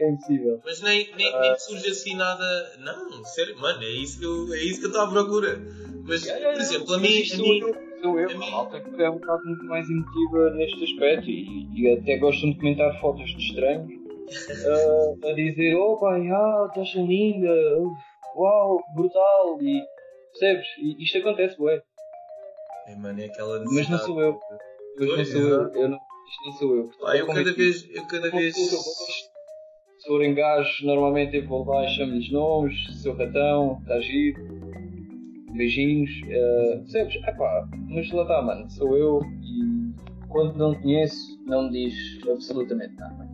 é 0.00 0.10
impossível. 0.10 0.60
Mas 0.64 0.80
nem, 0.82 1.14
nem, 1.16 1.40
nem 1.40 1.58
surge 1.58 1.88
assim 1.88 2.16
nada. 2.16 2.44
Não, 2.80 3.24
sério, 3.24 3.58
mano, 3.58 3.82
é 3.82 3.90
isso 3.90 4.18
que 4.18 4.24
eu, 4.24 4.52
é 4.54 4.58
isso 4.58 4.80
que 4.80 4.86
eu 4.86 4.90
estou 4.90 5.02
à 5.02 5.08
procura. 5.08 5.60
Mas, 6.06 6.26
é, 6.26 6.52
por 6.52 6.60
exemplo, 6.60 6.94
a 6.94 6.98
mim. 6.98 7.08
A 7.08 7.36
mim 7.36 7.60
sou 8.02 8.20
eu, 8.20 8.30
a, 8.30 8.34
malta 8.34 8.80
que 8.80 9.02
é 9.02 9.08
um 9.08 9.14
bocado 9.14 9.42
muito 9.44 9.64
mais 9.64 9.88
emotiva 9.88 10.50
neste 10.50 10.84
aspecto 10.84 11.30
e, 11.30 11.68
e 11.74 11.92
até 11.92 12.18
gostam 12.18 12.50
de 12.50 12.56
comentar 12.56 13.00
fotos 13.00 13.30
de 13.30 13.38
estranhos 13.38 13.88
uh, 14.66 15.26
a 15.26 15.32
dizer: 15.32 15.74
Oh, 15.76 15.96
pai, 15.98 16.28
ah, 16.28 16.66
estás 16.68 16.94
linda, 16.94 17.48
uau, 18.36 18.82
brutal, 18.94 19.58
e 19.62 19.82
percebes? 20.32 20.66
E 20.78 21.02
isto 21.02 21.18
acontece, 21.18 21.60
ué. 21.60 21.82
É, 22.86 22.96
mano, 22.96 23.20
é 23.20 23.24
aquela 23.24 23.64
Mas 23.64 23.88
não 23.88 23.98
sou 23.98 24.20
eu. 24.20 24.38
Mas 24.98 25.08
não 25.08 25.24
sou 25.24 25.40
eu. 25.40 25.72
eu 25.74 25.88
não, 25.88 25.98
isto 25.98 26.44
não 26.44 26.52
sou 26.52 26.76
eu. 26.76 26.90
ah, 27.06 27.16
eu 27.16 27.26
cada 27.26 27.52
vez. 27.54 27.88
Eu 27.90 28.06
cada 28.06 28.30
vez 28.30 28.54
se 30.04 30.08
forem 30.08 30.34
gajos, 30.34 30.82
normalmente 30.82 31.36
eu 31.36 31.46
vou 31.46 31.64
lá 31.64 31.84
e 31.84 31.88
chamo-lhes 31.88 32.30
nomes, 32.30 32.74
seu 33.02 33.16
ratão, 33.16 33.78
está 33.80 33.98
giro, 34.00 34.38
beijinhos, 35.52 36.10
uh, 36.24 36.78
percebes? 36.80 37.16
Epá, 37.26 37.66
mas 37.88 38.12
lá 38.12 38.22
está, 38.22 38.42
mano, 38.42 38.70
sou 38.70 38.96
eu 38.96 39.20
e 39.42 39.94
quando 40.28 40.56
não 40.56 40.74
conheço, 40.74 41.40
não 41.46 41.70
me 41.70 41.88
diz 41.88 41.94
absolutamente 42.28 42.94
nada. 42.96 43.26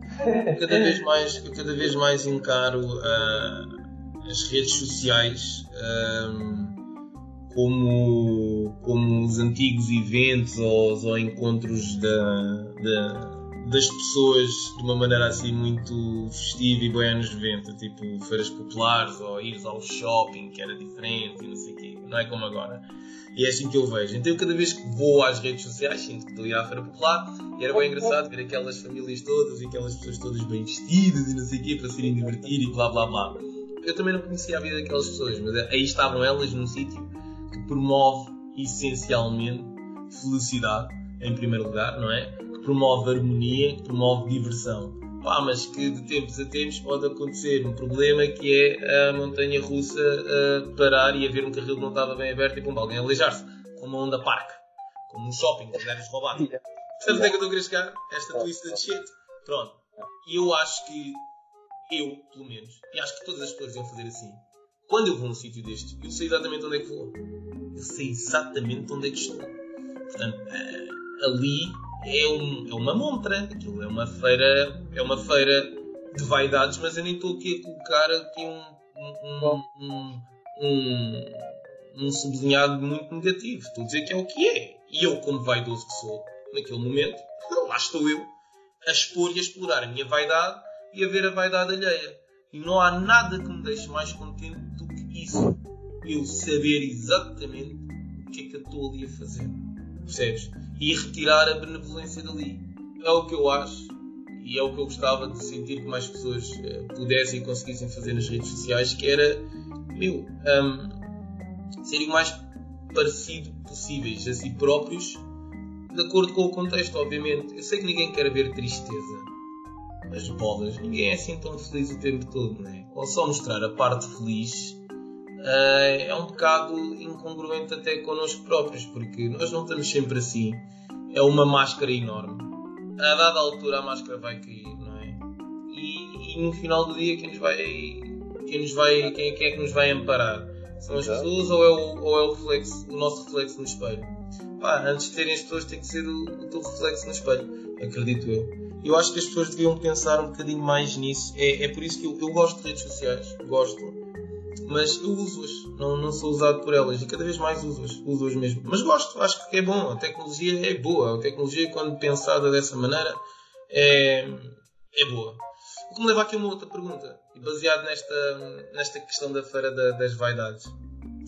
cada 0.59 0.79
vez 0.79 1.01
mais, 1.03 1.39
cada 1.39 1.75
vez 1.75 1.95
mais 1.95 2.25
encaro 2.25 2.79
uh, 2.79 4.29
as 4.29 4.49
redes 4.49 4.73
sociais 4.75 5.65
uh, 5.73 7.53
como, 7.53 8.77
como 8.81 9.25
os 9.25 9.39
antigos 9.39 9.89
eventos 9.89 10.57
ou, 10.57 11.05
ou 11.05 11.17
encontros 11.17 11.97
da, 11.97 12.63
da 12.81 13.40
das 13.67 13.87
pessoas 13.87 14.49
de 14.77 14.83
uma 14.83 14.95
maneira 14.95 15.27
assim 15.27 15.51
muito 15.51 16.27
festiva 16.31 16.83
e 16.83 16.89
bem 16.89 17.09
anos 17.09 17.33
90, 17.33 17.73
tipo 17.73 18.25
feiras 18.25 18.49
populares 18.49 19.19
ou 19.19 19.41
ir 19.41 19.59
ao 19.65 19.81
shopping 19.81 20.49
que 20.49 20.61
era 20.61 20.75
diferente 20.75 21.43
e 21.43 21.47
não 21.47 21.55
sei 21.55 21.73
o 21.73 21.75
quê, 21.75 21.97
não 22.07 22.17
é 22.17 22.25
como 22.25 22.45
agora. 22.45 22.81
E 23.35 23.45
é 23.45 23.49
assim 23.49 23.69
que 23.69 23.77
eu 23.77 23.87
vejo. 23.87 24.15
Então, 24.17 24.35
cada 24.35 24.53
vez 24.53 24.73
que 24.73 24.81
vou 24.97 25.23
às 25.23 25.39
redes 25.39 25.63
sociais, 25.63 26.01
sinto 26.01 26.25
que 26.25 26.31
estou 26.33 26.45
a 26.53 26.61
à 26.61 26.67
feira 26.67 26.83
popular 26.83 27.33
e 27.59 27.63
era 27.63 27.73
bem 27.73 27.87
engraçado 27.87 28.29
ver 28.29 28.41
aquelas 28.41 28.81
famílias 28.81 29.21
todas 29.21 29.61
e 29.61 29.65
aquelas 29.65 29.95
pessoas 29.95 30.17
todas 30.17 30.43
bem 30.43 30.63
vestidas 30.63 31.31
e 31.31 31.35
não 31.35 31.45
sei 31.45 31.59
o 31.59 31.63
quê 31.63 31.75
para 31.77 31.89
se 31.89 31.99
irem 31.99 32.15
divertir 32.15 32.61
e 32.61 32.71
blá 32.71 32.89
blá 32.89 33.07
blá. 33.07 33.35
Eu 33.83 33.95
também 33.95 34.13
não 34.13 34.21
conhecia 34.21 34.57
a 34.57 34.61
vida 34.61 34.81
daquelas 34.81 35.07
pessoas, 35.07 35.39
mas 35.39 35.55
aí 35.55 35.83
estavam 35.83 36.23
elas 36.23 36.51
num 36.53 36.67
sítio 36.67 37.09
que 37.51 37.59
promove 37.67 38.31
essencialmente 38.57 39.63
felicidade 40.21 40.93
em 41.21 41.33
primeiro 41.33 41.65
lugar, 41.65 41.99
não 41.99 42.11
é? 42.11 42.37
Promove 42.63 43.11
harmonia, 43.11 43.75
promove 43.83 44.29
diversão. 44.29 44.99
Pá, 45.23 45.41
mas 45.41 45.67
que 45.67 45.91
de 45.91 46.01
tempos 46.07 46.39
a 46.39 46.45
tempos 46.45 46.79
pode 46.79 47.05
acontecer 47.05 47.65
um 47.65 47.73
problema 47.73 48.25
que 48.25 48.77
é 48.79 49.09
a 49.09 49.13
montanha 49.13 49.61
russa 49.61 50.01
parar 50.75 51.15
e 51.15 51.27
haver 51.27 51.45
um 51.45 51.51
carril 51.51 51.75
que 51.75 51.81
não 51.81 51.89
estava 51.89 52.15
bem 52.15 52.31
aberto 52.31 52.57
e 52.57 52.61
pum, 52.61 52.77
alguém 52.77 52.97
aleijar-se, 52.97 53.45
como 53.79 53.97
uma 53.97 54.05
onda 54.05 54.23
parque, 54.23 54.53
como 55.11 55.27
um 55.27 55.31
shopping, 55.31 55.71
que 55.71 55.77
roubado. 56.11 56.49
Sabe 57.01 57.17
onde 57.17 57.25
é 57.25 57.29
que 57.29 57.35
eu 57.35 57.37
estou 57.37 57.47
a 57.47 57.49
querer 57.49 57.63
chegar? 57.63 57.93
Esta 58.11 58.39
twisted 58.39 58.79
shit. 58.79 59.03
Pronto. 59.45 59.73
E 60.27 60.35
eu 60.37 60.53
acho 60.53 60.85
que, 60.85 61.13
eu, 61.91 62.15
pelo 62.31 62.45
menos, 62.45 62.69
e 62.93 62.99
acho 62.99 63.19
que 63.19 63.25
todas 63.25 63.41
as 63.41 63.51
pessoas 63.51 63.75
iam 63.75 63.85
fazer 63.85 64.03
assim. 64.03 64.31
Quando 64.87 65.07
eu 65.07 65.17
vou 65.17 65.27
a 65.27 65.31
um 65.31 65.33
sítio 65.33 65.63
deste, 65.63 65.97
eu 66.03 66.11
sei 66.11 66.27
exatamente 66.27 66.65
onde 66.65 66.77
é 66.77 66.79
que 66.79 66.87
vou. 66.87 67.11
Eu 67.75 67.81
sei 67.81 68.09
exatamente 68.09 68.91
onde 68.91 69.07
é 69.07 69.11
que 69.11 69.17
estou. 69.17 69.37
Portanto, 69.37 70.37
uh, 70.37 71.25
ali 71.25 71.71
é, 72.05 72.27
um, 72.27 72.67
é 72.69 72.73
uma 72.73 72.93
montra. 72.93 73.41
Aquilo 73.43 73.81
é 73.81 73.87
uma 73.87 74.07
feira, 74.07 74.81
é 74.93 75.01
uma 75.01 75.17
feira 75.17 75.71
de 76.15 76.23
vaidades, 76.23 76.77
mas 76.77 76.97
eu 76.97 77.03
nem 77.03 77.15
estou 77.15 77.35
aqui 77.35 77.59
a 77.59 77.63
colocar 77.63 78.11
aqui 78.11 78.41
um, 78.41 78.63
um, 79.43 80.21
um, 80.61 81.25
um, 81.97 82.11
sublinhado 82.11 82.81
muito 82.81 83.13
negativo. 83.13 83.65
Estou 83.65 83.83
a 83.83 83.87
dizer 83.87 84.01
que 84.05 84.13
é 84.13 84.15
o 84.15 84.25
que 84.25 84.47
é. 84.47 84.77
E 84.91 85.03
eu, 85.03 85.17
como 85.21 85.43
vaidoso 85.43 85.85
que 85.87 85.93
sou, 85.93 86.23
naquele 86.53 86.79
momento, 86.79 87.21
lá 87.67 87.77
estou 87.77 88.09
eu 88.09 88.25
a 88.87 88.91
expor 88.91 89.31
e 89.31 89.39
a 89.39 89.41
explorar 89.41 89.83
a 89.83 89.87
minha 89.87 90.05
vaidade 90.05 90.59
e 90.93 91.05
a 91.05 91.07
ver 91.07 91.25
a 91.25 91.31
vaidade 91.31 91.73
alheia. 91.73 92.19
E 92.51 92.59
não 92.59 92.81
há 92.81 92.99
nada 92.99 93.39
que 93.39 93.47
me 93.47 93.63
deixe 93.63 93.87
mais 93.87 94.11
contente 94.11 94.59
do 94.75 94.87
que 94.87 95.23
isso. 95.23 95.57
Eu 96.03 96.25
saber 96.25 96.83
exatamente 96.83 97.75
o 98.27 98.31
que 98.31 98.41
é 98.41 98.49
que 98.49 98.55
eu 98.55 98.61
estou 98.61 98.89
ali 98.89 99.05
a 99.05 99.09
fazer. 99.09 99.70
Percebes? 100.11 100.51
E 100.79 100.93
retirar 100.93 101.47
a 101.47 101.59
benevolência 101.59 102.21
dali. 102.21 102.59
É 103.01 103.09
o 103.09 103.25
que 103.25 103.33
eu 103.33 103.49
acho 103.49 103.87
e 104.43 104.59
é 104.59 104.63
o 104.63 104.73
que 104.73 104.81
eu 104.81 104.85
gostava 104.85 105.29
de 105.29 105.41
sentir 105.41 105.81
que 105.81 105.87
mais 105.87 106.07
pessoas 106.07 106.49
uh, 106.49 106.87
pudessem 106.95 107.39
e 107.39 107.43
conseguissem 107.43 107.87
fazer 107.87 108.13
nas 108.13 108.27
redes 108.27 108.49
sociais, 108.49 108.93
que 108.93 109.09
era, 109.09 109.41
meu, 109.87 110.25
um, 110.25 111.83
serem 111.85 112.09
o 112.09 112.11
mais 112.11 112.35
parecido 112.93 113.51
possíveis 113.65 114.27
a 114.27 114.33
si 114.33 114.49
próprios 114.49 115.17
de 115.93 116.01
acordo 116.01 116.33
com 116.33 116.45
o 116.45 116.49
contexto, 116.49 116.97
obviamente. 116.97 117.55
Eu 117.55 117.63
sei 117.63 117.79
que 117.79 117.85
ninguém 117.85 118.11
quer 118.11 118.29
ver 118.31 118.53
tristeza. 118.53 119.21
As 120.13 120.27
bolas, 120.29 120.77
ninguém 120.77 121.09
é 121.09 121.13
assim 121.13 121.37
tão 121.37 121.57
feliz 121.57 121.91
o 121.91 121.99
tempo 121.99 122.25
todo, 122.25 122.61
não 122.61 122.69
é? 122.69 122.85
Ou 122.93 123.05
só 123.05 123.27
mostrar 123.27 123.63
a 123.63 123.69
parte 123.69 124.07
feliz 124.17 124.77
é 125.43 126.15
um 126.15 126.27
bocado 126.27 126.77
incongruente 126.95 127.73
até 127.73 127.97
connosco 127.97 128.43
próprios, 128.43 128.85
porque 128.85 129.29
nós 129.29 129.51
não 129.51 129.63
estamos 129.63 129.89
sempre 129.89 130.19
assim. 130.19 130.53
É 131.13 131.21
uma 131.21 131.45
máscara 131.45 131.91
enorme. 131.91 132.41
A 132.99 133.15
dada 133.15 133.39
altura 133.39 133.79
a 133.79 133.81
máscara 133.81 134.17
vai 134.17 134.39
cair, 134.39 134.77
não 134.77 134.97
é? 134.97 135.17
E, 135.73 136.35
e 136.35 136.41
no 136.41 136.53
final 136.53 136.85
do 136.85 136.93
dia 136.93 137.17
quem 137.17 137.29
nos 137.29 137.37
vai. 137.37 137.57
Quem, 138.47 138.61
nos 138.61 138.73
vai, 138.73 139.11
quem, 139.11 139.33
quem 139.35 139.47
é 139.47 139.51
que 139.51 139.59
nos 139.59 139.71
vai 139.71 139.91
amparar? 139.91 140.47
São 140.79 140.97
as 140.97 141.07
pessoas 141.07 141.49
ou 141.49 141.63
é 141.63 141.69
o, 141.69 142.03
ou 142.03 142.19
é 142.19 142.23
o, 142.23 142.33
reflexo, 142.33 142.87
o 142.89 142.97
nosso 142.97 143.25
reflexo 143.25 143.57
no 143.59 143.65
espelho? 143.65 144.21
pá, 144.61 144.83
antes 144.85 145.09
de 145.09 145.15
terem 145.15 145.33
as 145.33 145.41
pessoas 145.41 145.65
tem 145.65 145.79
que 145.79 145.87
ser 145.87 146.07
o, 146.07 146.23
o 146.23 146.47
teu 146.47 146.61
reflexo 146.61 147.05
no 147.07 147.11
espelho, 147.11 147.75
acredito 147.81 148.29
eu. 148.29 148.61
Eu 148.83 148.95
acho 148.95 149.11
que 149.13 149.19
as 149.19 149.25
pessoas 149.25 149.49
deviam 149.49 149.77
pensar 149.77 150.19
um 150.19 150.27
bocadinho 150.27 150.59
mais 150.59 150.95
nisso. 150.97 151.33
É, 151.35 151.65
é 151.65 151.67
por 151.67 151.83
isso 151.83 151.99
que 151.99 152.05
eu, 152.05 152.17
eu 152.19 152.33
gosto 152.33 152.61
de 152.61 152.69
redes 152.69 152.83
sociais, 152.83 153.35
gosto, 153.47 153.79
mas 154.71 154.97
eu 154.97 155.11
uso-as, 155.11 155.51
não, 155.77 155.97
não 155.97 156.11
sou 156.11 156.31
usado 156.31 156.61
por 156.61 156.73
elas. 156.73 157.01
E 157.01 157.05
cada 157.05 157.23
vez 157.23 157.37
mais 157.37 157.63
uso-as, 157.63 157.91
uso-as 158.05 158.35
mesmo. 158.35 158.61
Mas 158.65 158.81
gosto, 158.81 159.21
acho 159.21 159.49
que 159.49 159.57
é 159.57 159.61
bom, 159.61 159.91
a 159.91 159.95
tecnologia 159.97 160.71
é 160.71 160.73
boa, 160.75 161.17
a 161.17 161.21
tecnologia, 161.21 161.69
quando 161.71 161.99
pensada 161.99 162.49
dessa 162.49 162.75
maneira, 162.75 163.13
é, 163.69 164.27
é 164.95 165.05
boa. 165.05 165.35
O 165.91 165.95
que 165.95 166.01
me 166.01 166.07
leva 166.07 166.21
aqui 166.21 166.35
a 166.35 166.39
uma 166.39 166.47
outra 166.47 166.67
pergunta, 166.67 167.19
baseado 167.35 167.83
nesta, 167.83 168.69
nesta 168.73 168.99
questão 169.01 169.31
da 169.31 169.43
feira 169.43 169.71
da, 169.71 169.91
das 169.91 170.13
vaidades. 170.13 170.65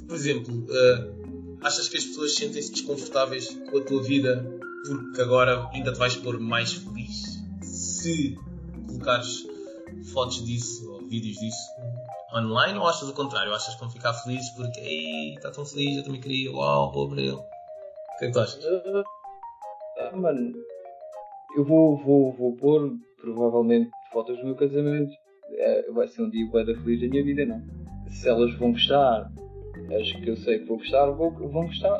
Por 0.08 0.15
exemplo, 0.15 0.53
uh, 0.53 1.23
Achas 1.63 1.88
que 1.88 1.95
as 1.95 2.03
pessoas 2.03 2.36
sentem-se 2.36 2.73
desconfortáveis 2.73 3.58
com 3.71 3.77
a 3.77 3.82
tua 3.82 4.03
vida 4.03 4.45
porque 4.86 5.21
agora 5.21 5.69
ainda 5.71 5.93
te 5.93 5.97
vais 5.97 6.13
pôr 6.17 6.38
mais 6.38 6.73
feliz? 6.73 7.41
Se 7.62 8.38
colocares 8.86 9.47
fotos 10.12 10.43
disso 10.43 10.91
ou 10.91 11.08
vídeos 11.08 11.38
disso 11.38 11.63
online 12.34 12.78
ou 12.78 12.88
achas 12.88 13.08
o 13.08 13.13
contrário? 13.13 13.54
Achas 13.54 13.76
que 13.76 13.80
vão 13.80 13.89
ficar 13.89 14.13
felizes 14.13 14.50
porque 14.52 14.80
ei, 14.80 15.36
está 15.36 15.52
tão 15.52 15.65
feliz, 15.65 15.98
eu 15.98 16.04
também 16.04 16.22
queria, 16.22 16.52
uau, 16.52 16.91
pobre 16.91 17.28
ele. 17.28 17.34
O 17.34 18.17
que 18.19 18.26
é 18.26 18.28
que 18.28 18.34
tu 18.34 18.39
achas? 18.39 18.63
Uh, 18.63 19.04
ah, 20.00 20.15
mano, 20.15 20.54
eu 21.56 21.63
vou, 21.63 21.98
vou, 21.98 22.34
vou 22.34 22.56
pôr 22.56 22.93
provavelmente 23.22 23.91
fotos 24.12 24.38
do 24.38 24.46
meu 24.46 24.56
casamento. 24.56 25.13
É, 25.52 25.91
vai 25.91 26.08
ser 26.08 26.24
um 26.24 26.30
dia 26.30 26.50
bem 26.52 26.65
feliz 26.65 27.02
da 27.02 27.08
minha 27.08 27.24
vida, 27.24 27.46
não? 27.46 27.62
Se 28.10 28.28
elas 28.28 28.54
vão 28.56 28.72
gostar 28.72 29.32
as 29.91 30.12
que 30.12 30.28
eu 30.28 30.38
sei 30.38 30.60
que 30.60 30.65
vou 30.65 30.78
gostar, 30.78 31.10
vou, 31.12 31.32
vão 31.32 31.67
gostar. 31.67 32.00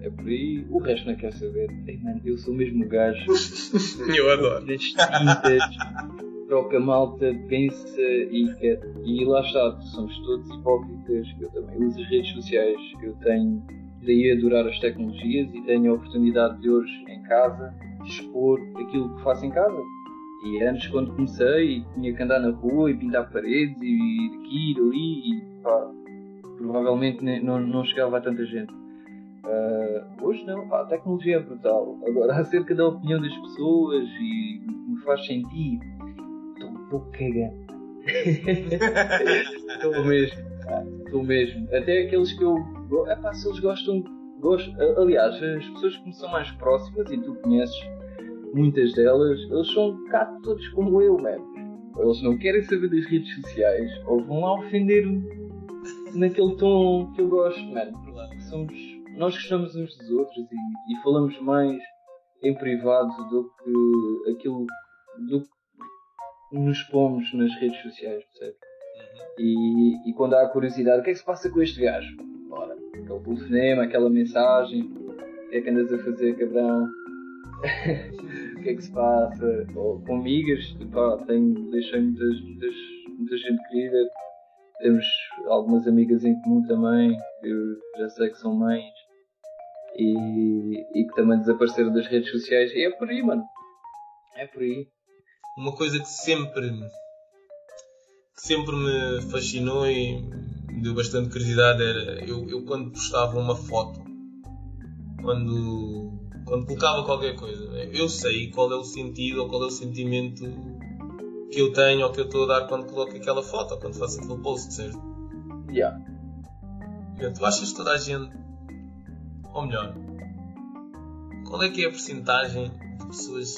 É 0.00 0.08
por 0.08 0.26
aí, 0.26 0.66
o 0.70 0.78
resto 0.78 1.06
não 1.06 1.16
quer 1.16 1.32
saber. 1.32 1.70
Ei, 1.86 1.98
mano, 1.98 2.20
eu 2.24 2.38
sou 2.38 2.54
mesmo 2.54 2.86
gajo. 2.88 3.24
eu 4.16 4.30
adoro. 4.32 4.64
Distintas, 4.66 5.42
para 5.42 6.29
o 6.56 6.68
que 6.68 6.76
a 6.76 6.80
malta 6.80 7.34
pensa 7.48 8.00
e 8.00 8.54
quer. 8.58 8.80
E 9.04 9.24
lá 9.24 9.40
está, 9.40 9.80
somos 9.80 10.16
todos 10.20 10.50
hipócritas. 10.50 11.26
Eu 11.40 11.50
também 11.50 11.84
uso 11.84 12.00
as 12.00 12.08
redes 12.08 12.32
sociais. 12.32 12.80
Eu 13.02 13.14
tenho, 13.16 13.62
daí 14.04 14.32
adorar 14.32 14.66
as 14.66 14.78
tecnologias 14.78 15.52
e 15.54 15.62
tenho 15.62 15.92
a 15.92 15.94
oportunidade 15.94 16.60
de 16.60 16.70
hoje 16.70 16.92
em 17.08 17.22
casa 17.24 17.74
expor 18.04 18.60
aquilo 18.76 19.14
que 19.16 19.22
faço 19.22 19.44
em 19.44 19.50
casa. 19.50 19.80
E 20.44 20.62
antes, 20.62 20.88
quando 20.88 21.14
comecei, 21.14 21.84
tinha 21.94 22.14
que 22.14 22.22
andar 22.22 22.40
na 22.40 22.50
rua 22.50 22.90
e 22.90 22.96
pintar 22.96 23.30
paredes 23.30 23.80
e 23.82 23.86
ir 23.86 24.38
aqui 24.38 24.72
e 24.72 24.80
ali. 24.80 25.30
E, 25.30 25.62
pá, 25.62 25.90
provavelmente 26.56 27.22
não, 27.22 27.60
não 27.60 27.84
chegava 27.84 28.18
a 28.18 28.20
tanta 28.20 28.44
gente. 28.44 28.72
Uh, 28.72 30.24
hoje 30.24 30.44
não, 30.44 30.68
pá, 30.68 30.82
a 30.82 30.84
tecnologia 30.86 31.36
é 31.36 31.40
brutal. 31.40 31.98
Agora, 32.06 32.34
acerca 32.40 32.74
da 32.74 32.88
opinião 32.88 33.20
das 33.20 33.36
pessoas 33.36 34.08
e 34.20 34.60
me 34.88 35.00
faz 35.04 35.24
sentir, 35.26 35.80
estou 36.90 37.00
cagando. 37.12 37.70
Estou 39.70 40.04
mesmo, 40.04 40.42
estou 41.04 41.22
mesmo. 41.22 41.68
Até 41.74 42.02
aqueles 42.02 42.32
que 42.32 42.42
eu. 42.42 42.56
É 43.06 43.16
pá, 43.16 43.32
se 43.32 43.46
eles 43.46 43.60
gostam. 43.60 44.02
Gosto, 44.40 44.74
aliás, 44.98 45.34
as 45.34 45.68
pessoas 45.68 45.96
que 45.98 46.06
me 46.06 46.14
são 46.14 46.30
mais 46.30 46.50
próximas, 46.52 47.10
e 47.10 47.18
tu 47.18 47.34
conheces 47.42 47.76
muitas 48.54 48.94
delas, 48.94 49.38
eles 49.38 49.70
são 49.72 49.90
um 49.90 49.96
bocado 50.04 50.40
todos 50.40 50.66
como 50.70 51.02
eu, 51.02 51.18
mano. 51.18 51.46
Eles 51.98 52.22
não 52.22 52.38
querem 52.38 52.62
saber 52.62 52.88
das 52.88 53.04
redes 53.04 53.34
sociais 53.34 53.90
ou 54.06 54.24
vão 54.24 54.40
lá 54.40 54.54
ofender-me 54.54 55.22
naquele 56.14 56.56
tom 56.56 57.12
que 57.12 57.20
eu 57.20 57.28
gosto, 57.28 57.62
mano. 57.66 57.92
Somos, 58.48 58.72
nós 59.18 59.34
gostamos 59.34 59.76
uns 59.76 59.96
dos 59.98 60.10
outros 60.10 60.38
e, 60.38 60.92
e, 60.92 61.02
falamos 61.02 61.38
mais 61.42 61.78
em 62.42 62.54
privado 62.54 63.12
do 63.28 63.44
que 63.62 64.30
aquilo 64.30 64.66
do 65.28 65.42
que 65.42 65.59
nos 66.52 66.82
pomos 66.84 67.32
nas 67.34 67.54
redes 67.56 67.80
sociais, 67.82 68.24
percebe? 68.24 68.56
Uhum. 68.56 69.44
E, 69.44 70.10
e 70.10 70.12
quando 70.14 70.34
há 70.34 70.48
curiosidade, 70.48 71.00
o 71.00 71.04
que 71.04 71.10
é 71.10 71.12
que 71.12 71.18
se 71.18 71.24
passa 71.24 71.50
com 71.50 71.62
este 71.62 71.80
gajo? 71.80 72.16
Bora, 72.48 72.74
aquele 72.74 73.06
telefonema, 73.06 73.82
aquela 73.84 74.10
mensagem, 74.10 74.82
o 74.82 75.48
que 75.50 75.56
é 75.56 75.60
que 75.60 75.70
andas 75.70 75.92
a 75.92 75.98
fazer, 75.98 76.36
cabrão? 76.36 76.88
o 78.58 78.62
que 78.62 78.68
é 78.70 78.74
que 78.74 78.82
se 78.82 78.92
passa? 78.92 79.66
Ou 79.76 80.00
com 80.02 80.16
amigas, 80.16 80.76
pá, 80.92 81.18
tenho, 81.26 81.70
deixei 81.70 82.00
muitas, 82.00 82.40
muitas, 82.40 82.74
muita 83.18 83.36
gente 83.36 83.68
querida 83.68 84.10
temos 84.80 85.04
algumas 85.46 85.86
amigas 85.86 86.24
em 86.24 86.40
comum 86.40 86.66
também, 86.66 87.16
que 87.40 87.48
eu 87.48 87.76
já 87.98 88.08
sei 88.08 88.30
que 88.30 88.38
são 88.38 88.54
mães 88.54 88.92
e, 89.94 90.86
e 90.94 91.04
que 91.06 91.14
também 91.14 91.38
desapareceram 91.38 91.92
das 91.92 92.06
redes 92.06 92.30
sociais. 92.30 92.72
E 92.72 92.86
é 92.86 92.90
por 92.90 93.08
aí, 93.08 93.22
mano. 93.22 93.44
É 94.36 94.46
por 94.46 94.62
aí. 94.62 94.88
Uma 95.60 95.72
coisa 95.72 95.98
que 95.98 96.08
sempre, 96.08 96.70
que 98.34 98.46
sempre 98.46 98.74
me 98.74 99.20
fascinou 99.30 99.86
e 99.86 100.22
me 100.22 100.80
deu 100.80 100.94
bastante 100.94 101.28
curiosidade 101.28 101.82
era 101.82 102.24
eu, 102.24 102.48
eu 102.48 102.64
quando 102.64 102.90
postava 102.90 103.38
uma 103.38 103.54
foto, 103.54 104.00
quando, 105.22 106.18
quando 106.46 106.64
colocava 106.64 107.04
qualquer 107.04 107.36
coisa, 107.36 107.62
eu 107.92 108.08
sei 108.08 108.50
qual 108.50 108.72
é 108.72 108.74
o 108.74 108.82
sentido 108.82 109.42
ou 109.42 109.50
qual 109.50 109.64
é 109.64 109.66
o 109.66 109.70
sentimento 109.70 110.44
que 111.52 111.60
eu 111.60 111.74
tenho 111.74 112.06
ou 112.06 112.10
que 112.10 112.20
eu 112.20 112.24
estou 112.24 112.44
a 112.44 112.60
dar 112.60 112.66
quando 112.66 112.86
coloco 112.86 113.14
aquela 113.14 113.42
foto 113.42 113.74
ou 113.74 113.80
quando 113.80 113.98
faço 113.98 114.18
aquele 114.18 114.40
post, 114.40 114.72
certo? 114.72 114.98
Yeah. 115.70 116.02
Tu 117.18 117.44
achas 117.44 117.70
que 117.70 117.76
toda 117.76 117.90
a 117.90 117.98
gente, 117.98 118.34
ou 119.52 119.66
melhor, 119.66 119.94
qual 121.46 121.62
é 121.62 121.68
que 121.68 121.84
é 121.84 121.88
a 121.88 121.90
porcentagem 121.90 122.72
de 122.98 123.06
pessoas 123.08 123.56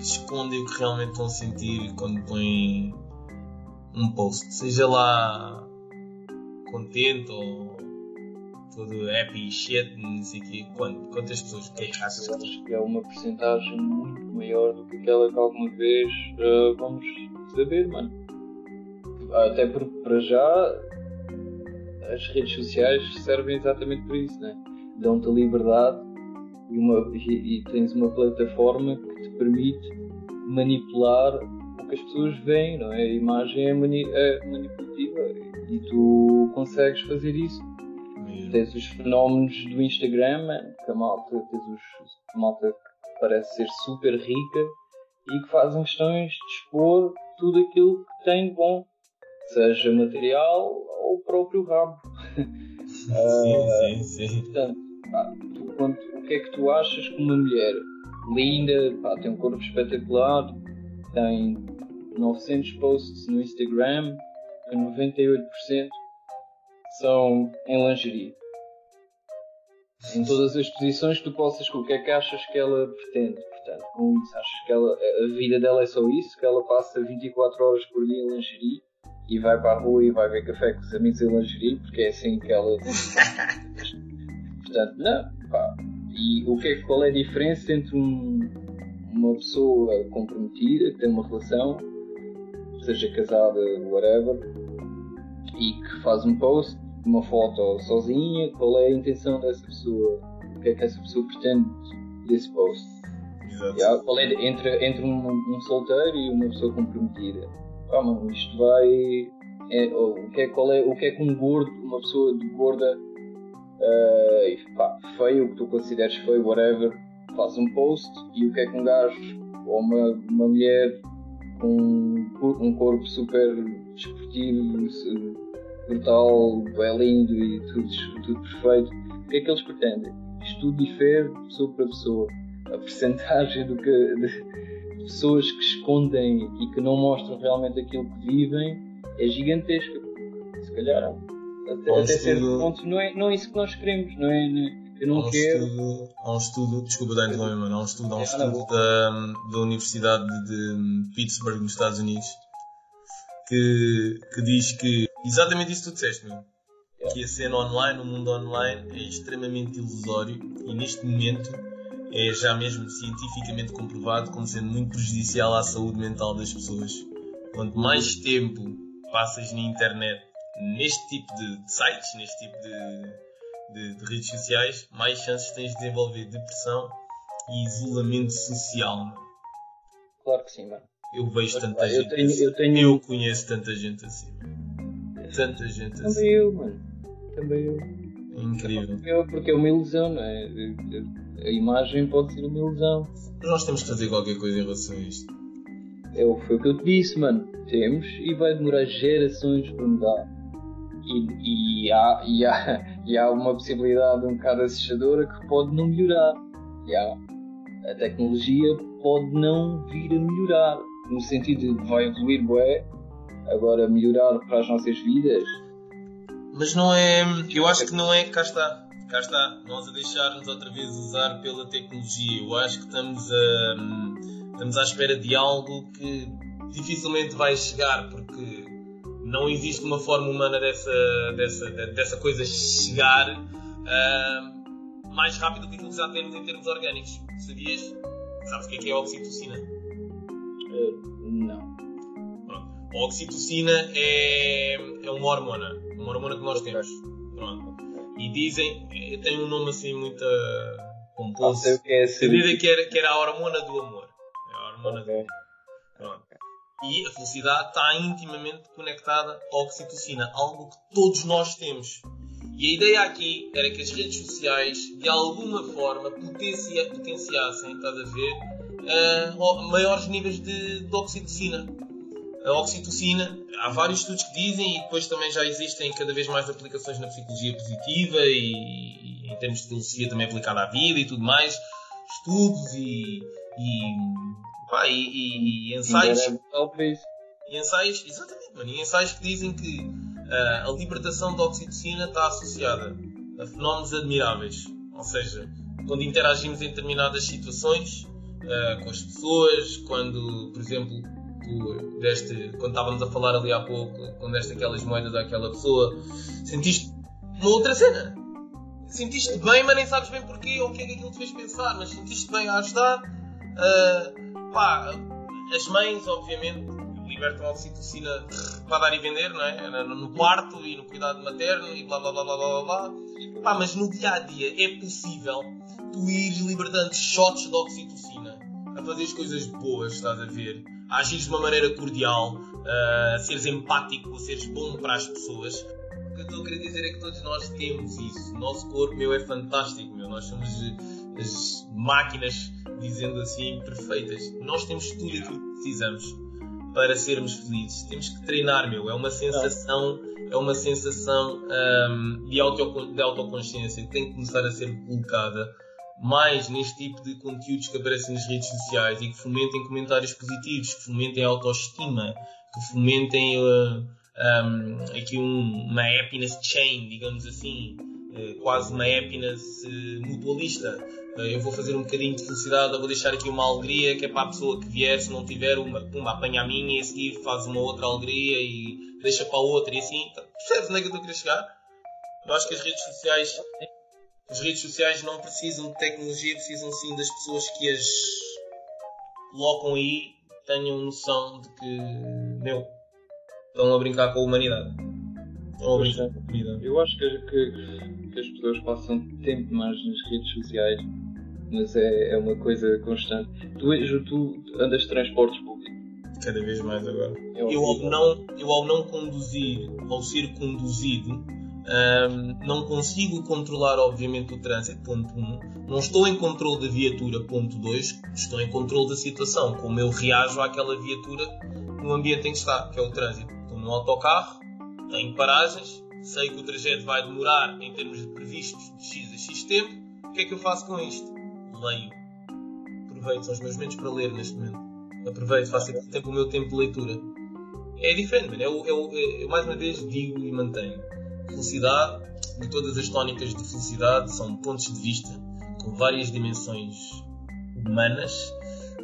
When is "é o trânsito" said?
422.78-423.32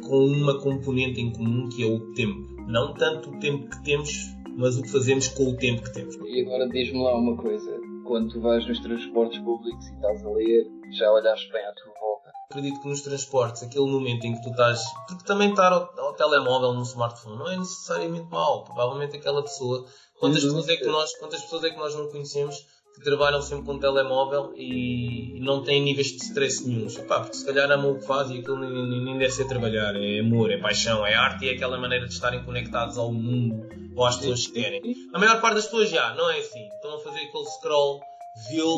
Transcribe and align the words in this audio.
com 0.01 0.25
uma 0.25 0.59
componente 0.59 1.19
em 1.19 1.31
comum 1.31 1.67
que 1.69 1.83
é 1.83 1.87
o 1.87 2.13
tempo. 2.13 2.55
Não 2.67 2.93
tanto 2.93 3.31
o 3.31 3.39
tempo 3.39 3.69
que 3.69 3.83
temos, 3.83 4.29
mas 4.57 4.75
o 4.75 4.81
que 4.81 4.91
fazemos 4.91 5.27
com 5.29 5.49
o 5.49 5.55
tempo 5.55 5.83
que 5.83 5.93
temos. 5.93 6.15
E 6.15 6.41
agora 6.41 6.67
diz-me 6.67 7.01
lá 7.01 7.15
uma 7.15 7.37
coisa: 7.37 7.79
quando 8.05 8.33
tu 8.33 8.41
vais 8.41 8.67
nos 8.67 8.79
transportes 8.79 9.39
públicos 9.39 9.87
e 9.87 9.93
estás 9.93 10.25
a 10.25 10.29
ler, 10.29 10.65
já 10.97 11.11
olhaste 11.11 11.51
bem 11.51 11.63
à 11.63 11.71
tua 11.73 11.93
volta? 12.01 12.31
Acredito 12.49 12.81
que 12.81 12.87
nos 12.87 13.01
transportes, 13.01 13.63
aquele 13.63 13.85
momento 13.85 14.25
em 14.25 14.33
que 14.33 14.41
tu 14.41 14.49
estás. 14.49 14.81
Porque 15.07 15.23
também 15.25 15.51
estar 15.51 15.71
ao, 15.71 15.99
ao 15.99 16.13
telemóvel, 16.13 16.73
no 16.73 16.81
smartphone, 16.81 17.37
não 17.37 17.47
é 17.49 17.57
necessariamente 17.57 18.29
mau. 18.31 18.63
Provavelmente 18.63 19.17
aquela 19.17 19.43
pessoa 19.43 19.85
Quantas 20.19 20.43
pessoas, 20.43 20.67
é 20.67 20.77
que 20.77 20.87
nós, 20.87 21.15
quantas 21.17 21.41
pessoas 21.41 21.63
é 21.63 21.69
que 21.69 21.77
nós 21.77 21.95
não 21.95 22.09
conhecemos 22.09 22.65
que 22.97 23.03
trabalham 23.03 23.41
sempre 23.41 23.65
com 23.65 23.73
um 23.73 23.79
telemóvel 23.79 24.53
e 24.55 25.39
não 25.39 25.63
têm 25.63 25.81
níveis 25.81 26.07
de 26.07 26.23
stress 26.23 26.67
nenhum? 26.67 26.87
Epá, 26.87 27.21
porque 27.21 27.37
se 27.37 27.45
calhar 27.45 27.69
amam 27.71 27.91
o 27.91 27.99
que 27.99 28.05
fazem 28.05 28.37
e 28.37 28.39
aquilo 28.39 28.59
nem, 28.59 29.03
nem 29.03 29.17
deve 29.17 29.31
ser 29.31 29.47
trabalhar. 29.47 29.95
É 29.95 30.19
amor, 30.19 30.51
é 30.51 30.57
paixão, 30.57 31.05
é 31.05 31.13
arte 31.13 31.45
e 31.45 31.49
é 31.49 31.53
aquela 31.53 31.77
maneira 31.77 32.07
de 32.07 32.13
estarem 32.13 32.43
conectados 32.43 32.97
ao 32.97 33.11
mundo 33.11 33.67
ou 33.95 34.05
às 34.05 34.17
pessoas 34.17 34.47
que 34.47 34.61
querem. 34.61 34.81
A 35.13 35.19
maior 35.19 35.41
parte 35.41 35.55
das 35.55 35.65
pessoas 35.65 35.89
já, 35.89 36.13
não 36.15 36.29
é 36.29 36.39
assim. 36.39 36.67
Estão 36.75 36.95
a 36.95 36.99
fazer 36.99 37.19
aquele 37.19 37.45
scroll 37.45 37.99
vil, 38.49 38.75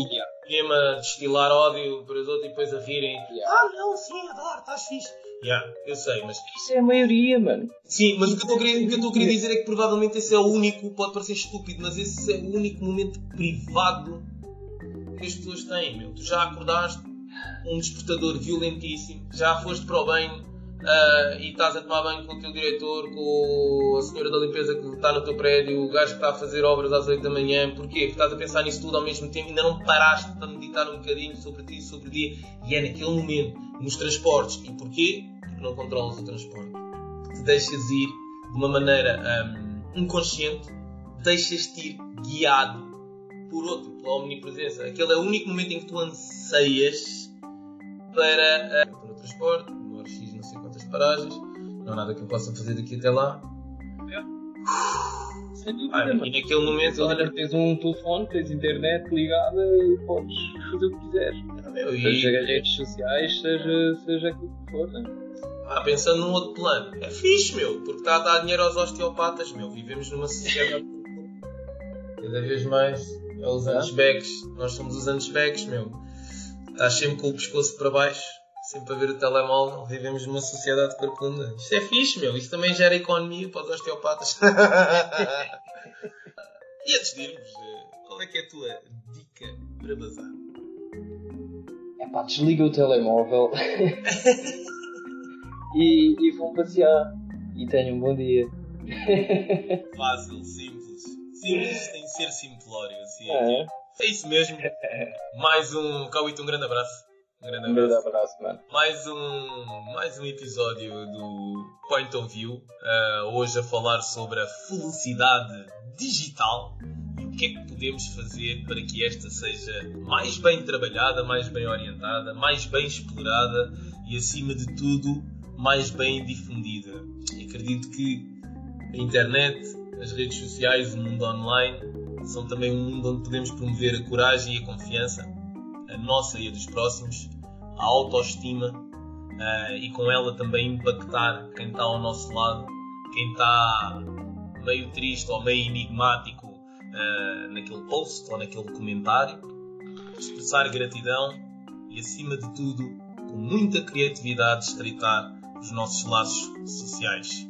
mesmo 0.48 0.74
a 0.74 0.96
destilar 0.96 1.52
ódio 1.52 2.06
para 2.06 2.16
os 2.16 2.28
outros 2.28 2.46
e 2.46 2.50
depois 2.50 2.74
a 2.74 2.80
rirem. 2.80 3.18
Yeah. 3.32 3.46
Ah, 3.48 3.70
não, 3.74 3.98
sim, 3.98 4.30
adoro, 4.30 4.60
estás 4.60 4.88
fixe. 4.88 5.10
Yeah, 5.44 5.74
eu 5.86 5.96
sei, 5.96 6.22
mas. 6.24 6.38
Isso 6.58 6.74
é 6.74 6.80
a 6.80 6.82
maioria, 6.82 7.40
mano. 7.40 7.70
Sim, 7.86 8.18
mas 8.20 8.34
o 8.34 8.38
que, 8.38 8.44
eu 8.46 8.88
estou 8.88 9.10
a 9.10 9.14
querer 9.14 9.28
dizer 9.30 9.52
é 9.52 9.56
que 9.58 9.64
provavelmente 9.64 10.18
esse 10.18 10.34
é 10.34 10.38
o 10.38 10.46
único, 10.46 10.92
pode 10.92 11.14
parecer 11.14 11.34
estúpido, 11.34 11.82
mas 11.82 11.98
esse 11.98 12.34
é 12.34 12.38
o 12.38 12.56
único 12.56 12.84
momento 12.84 13.20
privado 13.30 14.22
que 15.18 15.26
as 15.26 15.36
pessoas 15.36 15.64
têm, 15.64 15.98
meu. 15.98 16.14
Tu 16.14 16.24
já 16.24 16.44
acordaste 16.44 17.02
um 17.66 17.78
despertador 17.78 18.38
violentíssimo, 18.40 19.28
já 19.34 19.62
foste 19.62 19.86
para 19.86 20.02
o 20.02 20.06
banho 20.06 20.49
uh, 20.82 21.40
e 21.40 21.52
estás 21.52 21.76
a 21.76 21.82
tomar 21.82 22.04
banho 22.04 22.26
com 22.26 22.36
o 22.36 22.40
teu 22.40 22.52
diretor, 22.52 23.10
com 23.14 23.98
a 23.98 24.02
senhora 24.02 24.32
da 24.32 24.38
limpeza 24.38 24.76
que 24.76 24.88
está 24.88 25.12
no 25.12 25.22
teu 25.22 25.36
prédio, 25.36 25.84
o 25.84 25.90
gajo 25.90 26.12
que 26.12 26.16
está 26.16 26.30
a 26.30 26.34
fazer 26.34 26.64
obras 26.64 26.92
às 26.92 27.08
8 27.08 27.22
da 27.22 27.30
manhã. 27.30 27.70
Porquê? 27.76 28.00
Porque 28.00 28.12
estás 28.12 28.34
a 28.34 28.36
pensar 28.36 28.64
nisso 28.64 28.82
tudo 28.82 28.98
ao 28.98 29.04
mesmo 29.04 29.30
tempo, 29.30 29.50
ainda 29.50 29.64
não 29.64 29.80
paraste 29.80 30.32
para 30.38 30.48
meditar 30.48 30.90
um 30.90 30.98
bocadinho 30.98 31.36
sobre 31.36 31.64
ti, 31.64 31.82
sobre 31.82 32.08
o 32.08 32.12
dia, 32.12 32.36
e 32.68 32.76
é 32.76 32.82
naquele 32.82 33.10
momento 33.10 33.60
nos 33.82 33.96
transportes. 33.96 34.62
E 34.64 34.72
porquê? 34.74 35.24
Porque 35.42 35.62
não 35.62 35.76
controlas 35.76 36.20
o 36.20 36.24
transporte. 36.26 36.72
Te 37.36 37.44
deixas 37.44 37.90
ir 37.90 38.08
de 38.52 38.58
uma 38.58 38.68
maneira 38.68 39.22
um, 39.96 40.02
inconsciente, 40.02 40.68
deixas-te 41.24 41.90
ir 41.90 41.98
guiado 42.28 42.90
por 43.50 43.64
outro, 43.66 43.92
pela 43.92 44.16
omnipresença. 44.16 44.86
Aquele 44.86 45.14
é 45.14 45.16
o 45.16 45.22
único 45.22 45.50
momento 45.50 45.74
em 45.74 45.80
que 45.80 45.86
tu 45.86 45.98
anseias 45.98 47.32
para, 48.14 48.86
uh, 48.88 48.98
para 48.98 49.12
o 49.12 49.16
transporte, 49.16 49.79
paragens, 50.90 51.36
não 51.86 51.94
há 51.94 51.96
nada 51.96 52.16
que 52.16 52.22
eu 52.22 52.28
possa 52.28 52.52
fazer 52.52 52.76
daqui 52.76 52.96
até 52.96 53.10
lá. 53.10 53.42
É. 54.12 55.56
Sem 55.56 55.76
dúvida, 55.76 55.98
ah, 55.98 56.10
e 56.10 56.32
naquele 56.32 56.66
momento, 56.66 57.04
olha, 57.04 57.32
tens 57.32 57.54
um 57.54 57.76
telefone, 57.76 58.28
tens 58.28 58.52
internet 58.52 59.14
ligada 59.14 59.62
e 59.62 59.98
podes 60.06 60.36
fazer 60.72 60.86
o 60.86 60.92
que 60.92 61.06
quiseres. 61.06 61.44
Meu, 61.74 61.96
e... 61.96 62.02
Seja 62.02 62.46
redes 62.46 62.76
sociais, 62.76 63.42
seja, 63.42 63.96
seja 64.06 64.30
aquilo 64.30 64.52
que 64.66 64.72
for, 64.72 64.88
né? 64.92 65.04
Ah, 65.68 65.82
pensando 65.82 66.22
num 66.22 66.32
outro 66.32 66.54
plano, 66.54 66.96
é 66.96 67.10
fixe, 67.10 67.56
meu, 67.56 67.82
porque 67.82 68.00
está 68.00 68.16
a 68.16 68.20
dar 68.20 68.40
dinheiro 68.40 68.64
aos 68.64 68.76
osteopatas, 68.76 69.52
meu. 69.52 69.70
Vivemos 69.70 70.10
numa 70.12 70.28
sociedade 70.28 70.86
cada 72.22 72.42
vez 72.42 72.64
mais 72.66 73.10
é 73.42 73.48
os 73.48 73.66
hunchbacks. 73.66 74.44
Nós 74.56 74.74
somos 74.74 74.96
os 74.96 75.08
hunchbacks, 75.08 75.66
meu. 75.66 75.92
Estás 76.72 76.94
sempre 76.94 77.18
com 77.18 77.30
o 77.30 77.34
pescoço 77.34 77.78
para 77.78 77.90
baixo, 77.90 78.24
sempre 78.70 78.94
a 78.94 78.98
ver 78.98 79.10
o 79.10 79.18
telemóvel. 79.18 79.86
Vivemos 79.86 80.28
numa 80.28 80.42
sociedade 80.42 80.96
corcunda. 80.98 81.56
Isto 81.58 81.76
é 81.76 81.82
fixe, 81.82 82.20
meu. 82.20 82.38
Isto 82.38 82.52
também 82.52 82.74
gera 82.74 82.96
economia 82.96 83.50
para 83.50 83.64
os 83.64 83.70
osteopatas. 83.72 84.40
e 86.86 86.96
antes 86.96 87.16
de 87.16 87.22
irmos, 87.24 87.50
eh, 87.50 87.84
qual 88.08 88.22
é 88.22 88.28
que 88.28 88.38
é 88.38 88.42
a 88.42 88.48
tua 88.48 88.80
dica 89.14 89.58
para 89.82 89.96
bazar? 89.96 90.30
pá, 92.12 92.24
desliga 92.24 92.64
o 92.64 92.72
telemóvel 92.72 93.52
e, 95.76 96.16
e 96.20 96.32
vão 96.38 96.54
passear. 96.54 97.14
E 97.56 97.68
tenham 97.68 97.98
um 97.98 98.00
bom 98.00 98.16
dia. 98.16 98.48
Fácil, 99.98 100.44
simples. 100.44 101.04
Simples 101.34 101.88
tem 101.90 102.04
de 102.04 102.14
ser 102.14 102.32
simplório. 102.32 102.98
Assim, 103.02 103.30
é. 103.30 103.66
é 104.00 104.06
isso 104.06 104.28
mesmo. 104.28 104.58
Mais 105.38 105.74
um. 105.76 106.10
Cauito, 106.10 106.42
um 106.42 106.46
grande 106.46 106.66
abraço. 106.66 107.09
Um 107.42 107.48
grande 107.48 107.68
abraço. 107.68 107.72
Um 107.72 107.76
grande 107.76 107.94
abraço 107.94 108.44
mano. 108.44 108.60
Mais 108.70 109.08
um, 109.08 109.94
mais 109.94 110.20
um 110.20 110.26
episódio 110.26 110.92
do 111.06 111.80
Point 111.88 112.18
of 112.18 112.34
View. 112.34 112.56
Uh, 112.56 113.28
hoje 113.34 113.58
a 113.58 113.64
falar 113.64 114.02
sobre 114.02 114.42
a 114.42 114.46
felicidade 114.68 115.66
digital 115.98 116.78
e 117.18 117.26
o 117.26 117.32
que 117.32 117.46
é 117.46 117.50
que 117.50 117.68
podemos 117.70 118.08
fazer 118.08 118.66
para 118.66 118.82
que 118.82 119.06
esta 119.06 119.30
seja 119.30 119.90
mais 120.00 120.38
bem 120.38 120.64
trabalhada, 120.64 121.24
mais 121.24 121.48
bem 121.48 121.66
orientada, 121.66 122.34
mais 122.34 122.66
bem 122.66 122.86
explorada 122.86 123.72
e, 124.10 124.18
acima 124.18 124.54
de 124.54 124.76
tudo, 124.76 125.24
mais 125.58 125.90
bem 125.90 126.26
difundida. 126.26 126.92
E 127.34 127.46
acredito 127.46 127.90
que 127.92 128.22
a 128.94 128.98
internet, 128.98 129.66
as 130.02 130.12
redes 130.12 130.38
sociais, 130.38 130.94
o 130.94 130.98
mundo 130.98 131.24
online 131.24 131.80
são 132.26 132.46
também 132.46 132.74
um 132.74 132.84
mundo 132.84 133.14
onde 133.14 133.24
podemos 133.24 133.52
promover 133.52 133.96
a 133.96 134.10
coragem 134.10 134.58
e 134.58 134.58
a 134.58 134.66
confiança, 134.66 135.39
a 135.90 135.98
nossa 135.98 136.40
e 136.40 136.48
a 136.48 136.52
dos 136.52 136.66
próximos, 136.66 137.30
a 137.78 137.86
autoestima 137.86 138.70
uh, 138.70 139.76
e 139.76 139.92
com 139.92 140.12
ela 140.12 140.36
também 140.36 140.74
impactar 140.74 141.50
quem 141.56 141.70
está 141.70 141.84
ao 141.84 142.00
nosso 142.00 142.32
lado, 142.34 142.66
quem 143.14 143.32
está 143.32 144.02
meio 144.64 144.92
triste 144.92 145.32
ou 145.32 145.44
meio 145.44 145.66
enigmático 145.66 146.48
uh, 146.48 147.54
naquele 147.54 147.82
post 147.84 148.30
ou 148.32 148.38
naquele 148.38 148.72
comentário, 148.72 149.40
expressar 150.18 150.70
gratidão 150.70 151.34
e, 151.90 152.00
acima 152.00 152.38
de 152.38 152.54
tudo, 152.54 152.84
com 153.16 153.36
muita 153.36 153.82
criatividade, 153.82 154.66
estreitar 154.66 155.40
os 155.60 155.72
nossos 155.72 156.04
laços 156.06 156.52
sociais. 156.66 157.48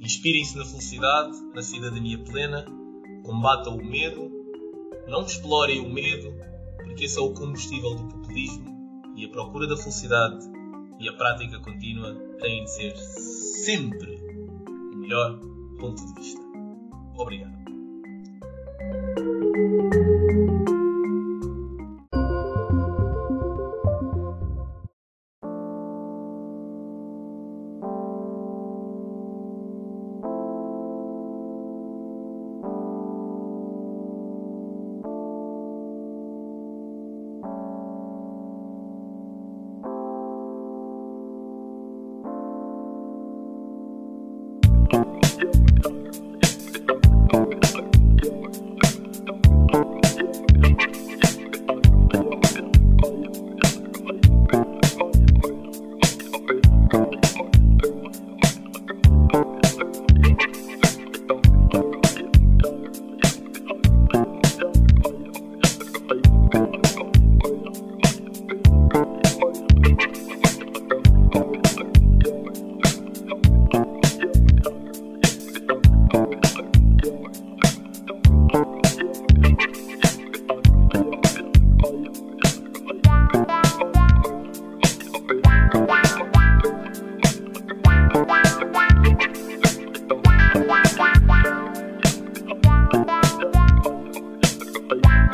Inspirem-se 0.00 0.56
na 0.56 0.64
felicidade, 0.64 1.36
na 1.54 1.62
cidadania 1.62 2.18
plena, 2.18 2.64
combatam 3.24 3.76
o 3.76 3.84
medo, 3.84 4.30
não 5.08 5.22
explorem 5.22 5.80
o 5.80 5.92
medo, 5.92 6.32
esse 7.04 7.18
é 7.18 7.22
o 7.22 7.32
combustível 7.32 7.94
do 7.94 8.04
populismo 8.04 9.12
e 9.16 9.24
a 9.24 9.28
procura 9.28 9.66
da 9.66 9.76
felicidade 9.76 10.38
e 11.00 11.08
a 11.08 11.12
prática 11.12 11.58
contínua 11.60 12.14
têm 12.40 12.64
de 12.64 12.70
ser 12.70 12.96
sempre 12.96 14.16
o 14.92 14.96
melhor 14.96 15.38
ponto 15.78 16.04
de 16.06 16.14
vista. 16.14 16.40
Obrigado. 17.16 17.57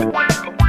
Wow. 0.01 0.64